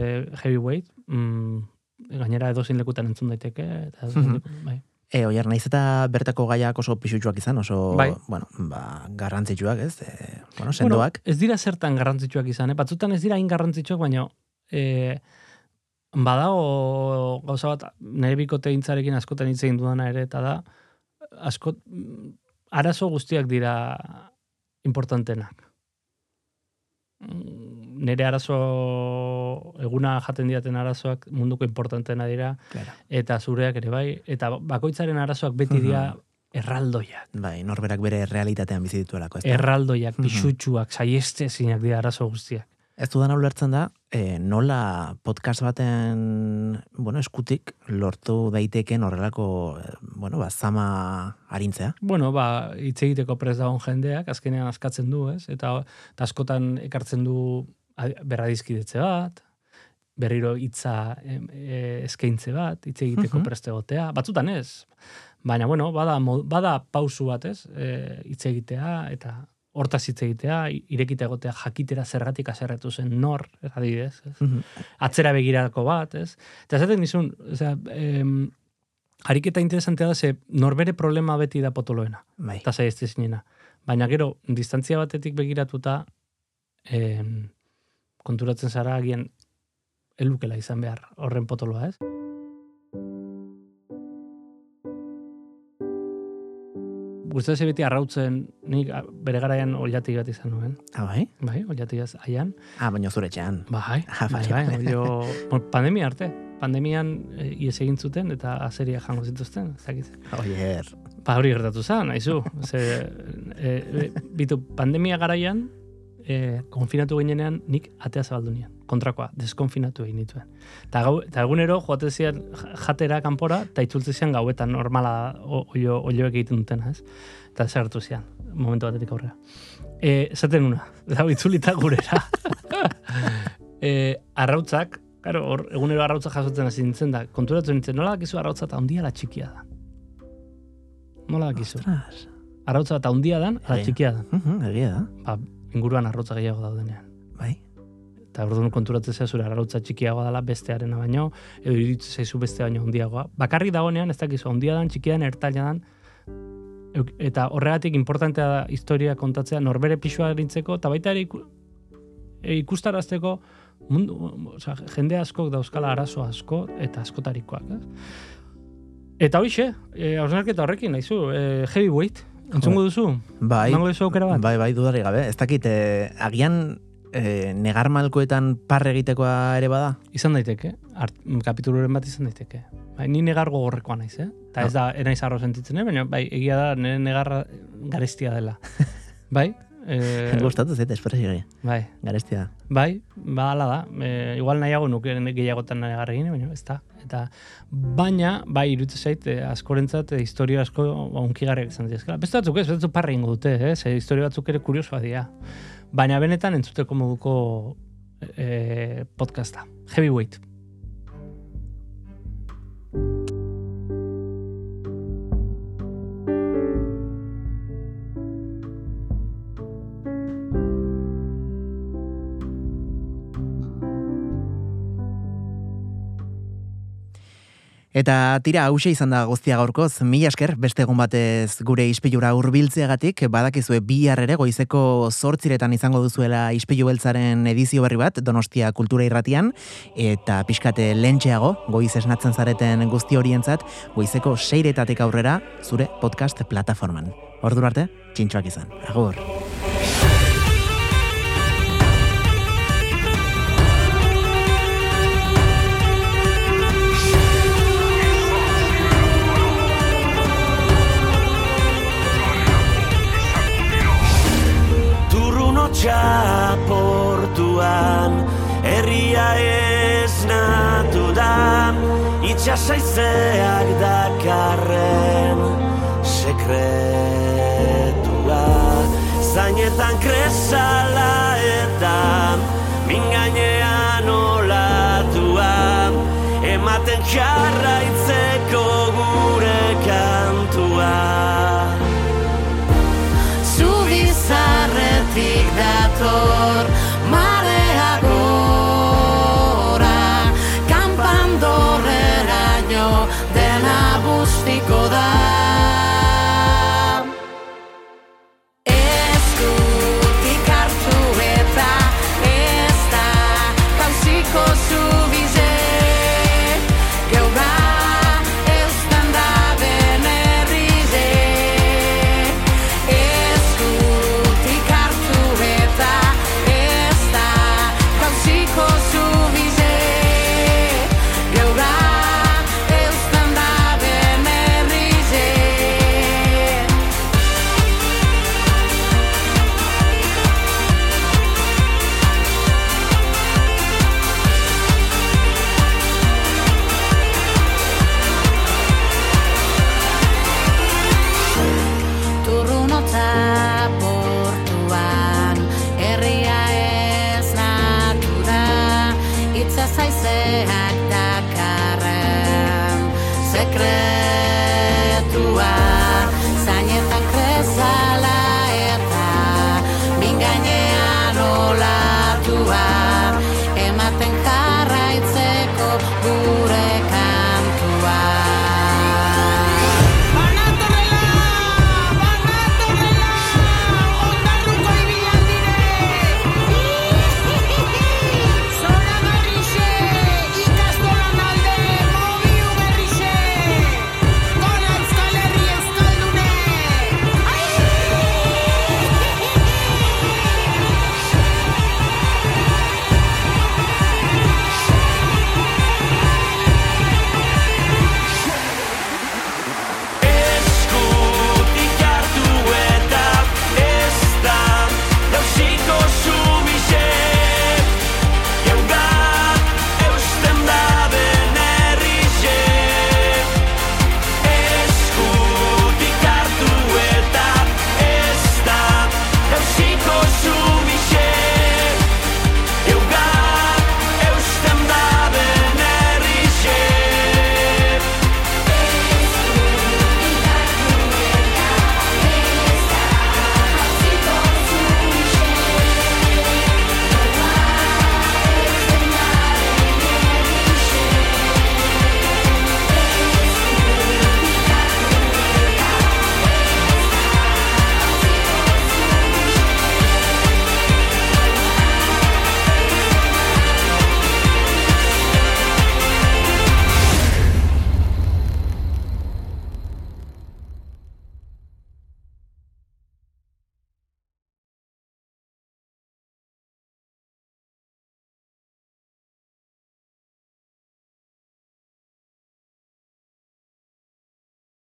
heavyweight, 0.41 0.87
mm, 1.05 1.59
gainera 2.23 2.49
edozin 2.55 2.79
lekutan 2.81 3.11
entzun 3.11 3.29
daiteke, 3.29 3.65
eta 3.91 4.07
Mhm. 4.07 4.41
bai. 4.65 4.81
E, 5.13 5.21
oier, 5.27 5.45
naiz 5.45 5.63
eta 5.67 5.79
bertako 6.11 6.47
gaiak 6.49 6.79
oso 6.81 6.95
pisutsuak 6.99 7.37
izan, 7.37 7.59
oso, 7.61 7.93
Bai. 7.97 8.09
bueno, 8.27 8.47
ba, 8.71 9.05
garrantzitsuak, 9.09 9.79
ez? 9.85 10.01
E, 10.01 10.41
bueno, 10.57 10.73
sendoak. 10.73 11.19
Bueno, 11.21 11.33
ez 11.33 11.37
dira 11.39 11.57
zertan 11.57 11.95
garrantzitsuak 11.99 12.47
izan, 12.49 12.73
eh? 12.73 12.77
batzutan 12.77 13.13
ez 13.13 13.21
dira 13.21 13.37
hain 13.37 13.47
garrantzitsuak, 13.47 13.99
baina 14.01 14.25
e, 14.71 15.19
badago 16.15 17.41
gauza 17.45 17.75
bat, 17.75 17.85
nire 17.99 18.39
bikote 18.39 18.73
intzarekin 18.73 19.17
askotan 19.19 19.51
hitz 19.51 19.61
egin 19.63 19.77
dudana 19.77 20.09
ere, 20.09 20.25
eta 20.25 20.41
da, 20.41 20.55
askot, 21.51 21.77
mm, 21.85 22.33
arazo 22.81 23.09
guztiak 23.13 23.47
dira 23.51 23.75
importantenak. 24.87 25.69
Nire 27.95 28.25
arazo, 28.27 29.73
eguna 29.79 30.17
jaten 30.25 30.49
diaten 30.51 30.75
arazoak 30.75 31.27
munduko 31.31 31.65
importantena 31.65 32.27
dira, 32.27 32.57
Claro. 32.71 32.91
eta 33.09 33.39
zureak 33.39 33.75
ere 33.81 33.89
bai, 33.89 34.21
eta 34.27 34.49
bakoitzaren 34.59 35.17
arazoak 35.17 35.55
beti 35.55 35.79
dira 35.79 36.15
erraldoiak. 36.55 37.29
Bai, 37.33 37.63
norberak 37.67 37.99
bere 38.03 38.25
realitatean 38.25 38.83
bizi 38.83 39.03
dituelako, 39.03 39.39
ez 39.39 39.43
da? 39.43 39.55
Erraldoiak, 39.57 40.15
pisutsuak, 40.21 40.91
saieste 40.91 41.49
zinak 41.49 41.81
dira 41.81 41.99
arazo 41.99 42.29
guztiak. 42.29 42.67
Ez 42.95 43.09
dudan 43.11 43.33
ulertzen 43.35 43.73
da, 43.75 43.89
e, 44.09 44.39
nola 44.39 45.17
podcast 45.21 45.59
baten, 45.65 46.77
bueno, 46.95 47.19
eskutik 47.19 47.73
lortu 47.91 48.51
daiteken 48.53 49.03
horrelako, 49.03 49.47
e, 49.83 49.89
bueno, 50.15 50.39
ba, 50.39 50.47
zama 50.49 51.35
arintzea. 51.49 51.93
Bueno, 51.99 52.31
ba, 52.31 52.71
hitz 52.79 53.01
egiteko 53.03 53.35
prez 53.35 53.57
dagoen 53.57 53.81
jendeak, 53.83 54.29
azkenean 54.31 54.67
askatzen 54.71 55.09
du, 55.11 55.27
ez? 55.33 55.49
Eta, 55.49 55.81
eta 56.13 56.23
askotan 56.23 56.77
ekartzen 56.85 57.25
du 57.27 57.67
berradizkidetze 58.23 58.99
bat, 58.99 59.41
berriro 60.15 60.55
hitza 60.55 61.17
e, 61.23 62.01
eskaintze 62.05 62.51
bat, 62.55 62.85
hitz 62.87 63.01
egiteko 63.01 63.37
Mhm. 63.39 63.43
preste 63.45 63.69
egotea. 63.69 64.11
Batzutan 64.15 64.49
ez. 64.49 64.85
Baina, 65.43 65.65
bueno, 65.67 65.91
bada, 65.91 66.17
bada 66.43 66.83
pausu 66.91 67.25
bat, 67.25 67.45
ez? 67.45 67.65
E, 67.75 68.21
hitz 68.25 68.45
egitea, 68.45 69.11
eta 69.11 69.47
hortaz 69.75 70.07
hitz 70.09 70.21
egitea, 70.23 70.69
irekita 70.87 71.25
egotea 71.25 71.51
jakitera 71.51 72.05
zergatik 72.05 72.47
aserretu 72.49 72.91
zen 72.91 73.19
nor, 73.19 73.47
ez 73.61 73.71
adibidez, 73.75 74.21
ez? 74.25 74.37
Atzera 74.99 75.33
begirako 75.33 75.83
bat, 75.83 76.15
ez? 76.15 76.37
Eta 76.63 76.77
esaten 76.77 76.99
nizun, 76.99 77.33
osea, 77.51 77.75
em, 77.91 78.49
ariketa 79.25 79.59
interesantea 79.59 80.07
da, 80.07 80.15
ze 80.15 80.35
norbere 80.47 80.93
problema 80.93 81.35
beti 81.37 81.59
da 81.61 81.71
potoloena, 81.71 82.23
Bai. 82.37 82.57
eta 82.59 82.71
zaizte 82.71 83.07
zinena. 83.07 83.43
Baina 83.85 84.07
gero, 84.07 84.37
distantzia 84.47 84.97
batetik 84.97 85.35
begiratuta, 85.35 86.05
em, 86.85 87.49
konturatzen 88.25 88.69
zara 88.73 88.95
agian 88.99 89.27
elukela 90.17 90.57
izan 90.57 90.81
behar 90.81 91.01
horren 91.17 91.45
potoloa, 91.47 91.89
ez? 91.91 91.97
Gustatzen 97.35 97.67
beti 97.67 97.83
arrautzen, 97.83 98.35
nik 98.71 98.91
bere 99.27 99.41
garaian 99.43 99.73
ollati 99.75 100.13
bat 100.15 100.27
izan 100.31 100.53
nuen. 100.53 100.75
Ah, 100.95 101.03
bai? 101.09 101.25
Bai, 101.43 101.63
ollati 101.67 101.99
aian. 102.27 102.53
Ah, 102.79 102.91
baina 102.95 103.09
zure 103.11 103.27
etxean. 103.27 103.63
Bai, 103.73 104.05
Ah, 104.07 104.27
bai, 104.31 104.43
bai. 104.47 104.63
bai, 104.69 104.93
bueno, 105.49 105.59
pandemia 105.73 106.05
arte. 106.07 106.29
Pandemian 106.61 107.09
e, 107.35 107.49
ies 107.65 107.75
egin 107.83 107.97
zuten 107.99 108.31
eta 108.31 108.53
azeria 108.63 109.01
jango 109.03 109.25
zituzten, 109.27 109.73
ez 109.75 109.83
dakit. 109.89 110.13
Oier. 110.39 110.87
Ba, 111.25 111.35
hori 111.41 111.51
gertatu 111.51 111.83
zen, 111.83 112.13
haizu. 112.13 112.37
Ze, 112.63 112.79
e, 113.57 113.73
e, 114.05 114.07
bitu, 114.39 114.61
pandemia 114.77 115.17
garaian, 115.19 115.65
e, 116.27 116.61
konfinatu 116.73 117.19
ginenean, 117.19 117.61
nik 117.67 117.91
atea 117.99 118.23
zabaldu 118.23 118.51
nian. 118.51 118.71
Kontrakoa, 118.85 119.29
deskonfinatu 119.37 120.03
egin 120.05 120.17
nituen. 120.21 120.45
Eta, 120.87 121.01
gau, 121.07 121.19
eta 121.25 121.41
egunero, 121.45 121.79
joate 121.81 122.11
zian 122.11 122.41
jatera 122.85 123.21
kanpora, 123.21 123.61
eta 123.69 123.85
itzultze 123.85 124.13
zian 124.13 124.33
gauetan 124.35 124.71
normala 124.71 125.35
o- 125.43 125.65
olio, 125.73 126.01
olioek 126.03 126.33
egiten 126.35 126.61
dutena, 126.61 126.91
ez? 126.91 127.01
Eta 127.53 127.67
zertu 127.67 128.01
zian, 128.01 128.23
momentu 128.53 128.85
batetik 128.89 129.11
aurrera. 129.11 129.33
E, 130.01 130.29
zaten 130.35 130.65
una, 130.71 130.83
eta 131.09 131.25
itzulita 131.31 131.73
gurera. 131.73 132.21
e, 133.81 134.15
arrautzak, 134.35 135.01
Claro, 135.25 135.39
hor, 135.49 135.61
egunero 135.73 136.03
arrautza 136.03 136.29
jasotzen 136.29 136.67
hasi 136.69 136.83
nintzen 136.85 137.09
da, 137.09 137.23
konturatzen 137.33 137.73
nintzen, 137.79 137.95
nola 137.97 138.11
dakizu 138.13 138.37
arrautza 138.37 138.67
eta 138.67 138.77
handia 138.77 139.01
la 139.01 139.09
txikia 139.09 139.47
da. 139.49 139.63
Nola 141.33 141.47
dakizu? 141.49 141.79
Ostras. 141.79 142.27
Arrautza 142.69 142.99
eta 142.99 143.09
handia 143.09 143.39
dan, 143.41 143.57
ala 143.65 143.79
txikia 143.81 144.11
da. 144.19 144.21
Mhm, 144.37 144.59
egia 144.69 144.91
da. 144.91 144.99
Ba, 145.25 145.35
inguruan 145.75 146.07
arrautza 146.09 146.37
gehiago 146.37 146.63
daudenean. 146.63 147.05
Bai. 147.39 147.53
Eta 148.25 148.45
orduan 148.47 148.71
konturatzen 148.71 149.15
zea 149.15 149.27
zure 149.27 149.45
arrautza 149.45 149.79
txikiagoa 149.79 150.25
dela 150.27 150.41
bestearena 150.43 150.97
baino, 150.99 151.29
edo 151.61 151.75
iruditzen 151.75 152.23
zaizu 152.23 152.39
beste 152.39 152.63
baino 152.63 152.83
handiagoa. 152.83 153.27
Bakarrik 153.39 153.73
dagoenean 153.75 154.11
ez 154.11 154.17
dakizu 154.19 154.49
handia 154.51 154.75
dan, 154.75 154.91
txikia 154.91 155.15
dan, 155.15 155.27
ertaila 155.29 155.67
dan, 155.69 155.83
eta 157.19 157.49
horregatik 157.51 157.95
importantea 157.95 158.47
da 158.47 158.61
historia 158.71 159.15
kontatzea 159.19 159.59
norbere 159.59 159.97
pisua 160.01 160.31
erintzeko, 160.35 160.79
eta 160.79 160.91
baita 160.91 161.11
ere 161.11 161.25
e, 162.41 162.55
ikustarazteko 162.61 163.35
mundu, 163.89 164.15
osea, 164.55 164.77
jende 164.95 165.17
askok 165.19 165.51
dauzkala 165.53 165.91
arazo 165.91 166.23
asko 166.23 166.65
eta 166.79 167.03
askotarikoak. 167.05 167.67
Ez? 167.75 167.81
Eta 169.27 169.39
hoxe, 169.39 169.69
e, 169.95 170.15
hausnarketa 170.19 170.63
horrekin, 170.63 170.95
naizu, 170.95 171.19
e, 171.31 171.43
heavyweight, 171.73 172.23
entzungo 172.53 172.83
duzu? 172.85 173.07
Bai. 173.39 173.69
Emango 173.71 173.89
duzu 173.91 174.07
aukera 174.09 174.27
bat? 174.29 174.41
Bai, 174.43 174.57
bai, 174.61 174.73
dudari 174.77 175.01
gabe. 175.05 175.27
Ez 175.29 175.37
dakit, 175.39 175.65
eh, 175.65 176.11
agian 176.19 176.79
eh, 177.15 177.53
negar 177.55 177.89
malkoetan 177.89 178.55
parre 178.67 178.91
egitekoa 178.91 179.57
ere 179.57 179.69
bada? 179.71 179.95
Izan 180.15 180.35
daiteke, 180.35 180.75
art, 180.99 181.15
kapituluren 181.45 181.93
bat 181.95 182.07
izan 182.07 182.29
daiteke. 182.29 182.65
Bai, 182.97 183.07
ni 183.11 183.21
negar 183.25 183.49
gogorrekoa 183.51 183.97
naiz, 183.99 184.15
eh? 184.19 184.29
Eta 184.51 184.65
ez 184.67 184.73
da, 184.75 184.89
enaiz 184.95 185.21
arro 185.23 185.39
sentitzen, 185.39 185.79
eh? 185.79 185.85
baina 185.87 186.05
bai, 186.07 186.25
egia 186.31 186.57
da, 186.59 186.67
nire 186.79 186.99
negarra 186.99 187.43
garestia 187.91 188.33
dela. 188.35 188.57
bai? 189.37 189.53
Eh, 189.87 190.35
Gustatu 190.41 190.75
zait, 190.75 190.91
espresio 190.91 191.31
bai, 191.63 191.85
Garestia 192.01 192.49
bai, 192.69 193.01
ba, 193.15 193.51
ala 193.51 193.65
da. 193.69 193.79
E, 194.01 194.37
igual 194.37 194.59
nahiago 194.59 194.87
nuke 194.89 195.13
gehiagotan 195.37 195.83
negar 195.83 196.09
egin, 196.09 196.31
baina 196.33 196.51
ez 196.53 196.63
da. 196.65 196.81
Eta, 197.05 197.25
baina, 197.69 198.39
bai, 198.47 198.67
iruditzen 198.73 199.01
zait, 199.11 199.27
eh, 199.29 199.39
askorentzat, 199.45 200.15
eh, 200.15 200.21
historia 200.25 200.63
asko 200.65 200.87
ba, 201.13 201.21
unkigarriak 201.21 201.73
izan 201.73 201.89
dira. 201.91 202.17
Beste 202.21 202.39
batzuk 202.39 202.57
ez, 202.61 202.67
beste 202.71 202.89
parra 202.89 203.13
ingo 203.13 203.35
dute, 203.35 203.53
eh? 203.55 203.75
Ze 203.75 203.95
historia 203.95 204.29
batzuk 204.29 204.49
ere 204.49 204.63
kuriosoa 204.65 205.01
dira. 205.03 205.27
Baina 205.95 206.19
benetan 206.19 206.57
entzuteko 206.57 206.97
moduko 206.97 207.35
eh, 208.35 209.05
podcasta. 209.17 209.67
Heavyweight. 209.95 210.44
Eta 227.95 228.41
tira 228.43 228.65
hause 228.67 228.91
izan 228.91 229.13
da 229.13 229.21
guztia 229.23 229.55
gaurkoz, 229.55 230.01
mila 230.03 230.27
esker, 230.27 230.57
beste 230.59 230.83
egun 230.83 230.97
batez 230.99 231.63
gure 231.63 231.85
ispilura 231.87 232.33
hurbiltzeagatik 232.35 233.23
badakizue 233.31 233.79
bihar 233.79 234.19
ere 234.19 234.35
goizeko 234.35 234.81
zortziretan 235.13 235.71
izango 235.71 236.01
duzuela 236.03 236.49
ispilu 236.51 236.89
beltzaren 236.89 237.47
edizio 237.47 237.85
berri 237.85 238.01
bat, 238.01 238.19
Donostia 238.19 238.73
Kultura 238.75 239.07
Irratian, 239.07 239.53
eta 239.95 240.41
pixkate 240.43 240.89
lentxeago, 240.99 241.53
goiz 241.71 241.93
esnatzen 241.95 242.35
zareten 242.35 242.83
guzti 242.91 243.15
horientzat, 243.15 243.63
goizeko 243.95 244.35
seiretatik 244.35 244.99
aurrera, 244.99 245.39
zure 245.63 245.87
podcast 246.03 246.43
plataforman. 246.51 247.13
Ordu 247.47 247.63
arte, 247.63 247.87
txintxoak 248.11 248.51
izan. 248.51 248.75
Agur. 248.91 249.15
Turruno 265.85 265.93
txaportuan 266.65 268.13
Herria 268.65 269.37
ez 269.37 270.25
natu 270.25 271.13
da. 271.13 271.73
Itxasaizeak 272.25 273.67
dakarren 273.77 275.39
Sekretua 276.01 277.21
Zainetan 279.21 279.95
kresala 280.01 281.37
eta 281.37 281.99
Mingainean 282.89 284.09
olatua. 284.09 285.53
Ematen 286.55 287.01
jarraitzeko 287.13 288.65
gure 288.97 289.63
kantua 289.85 291.44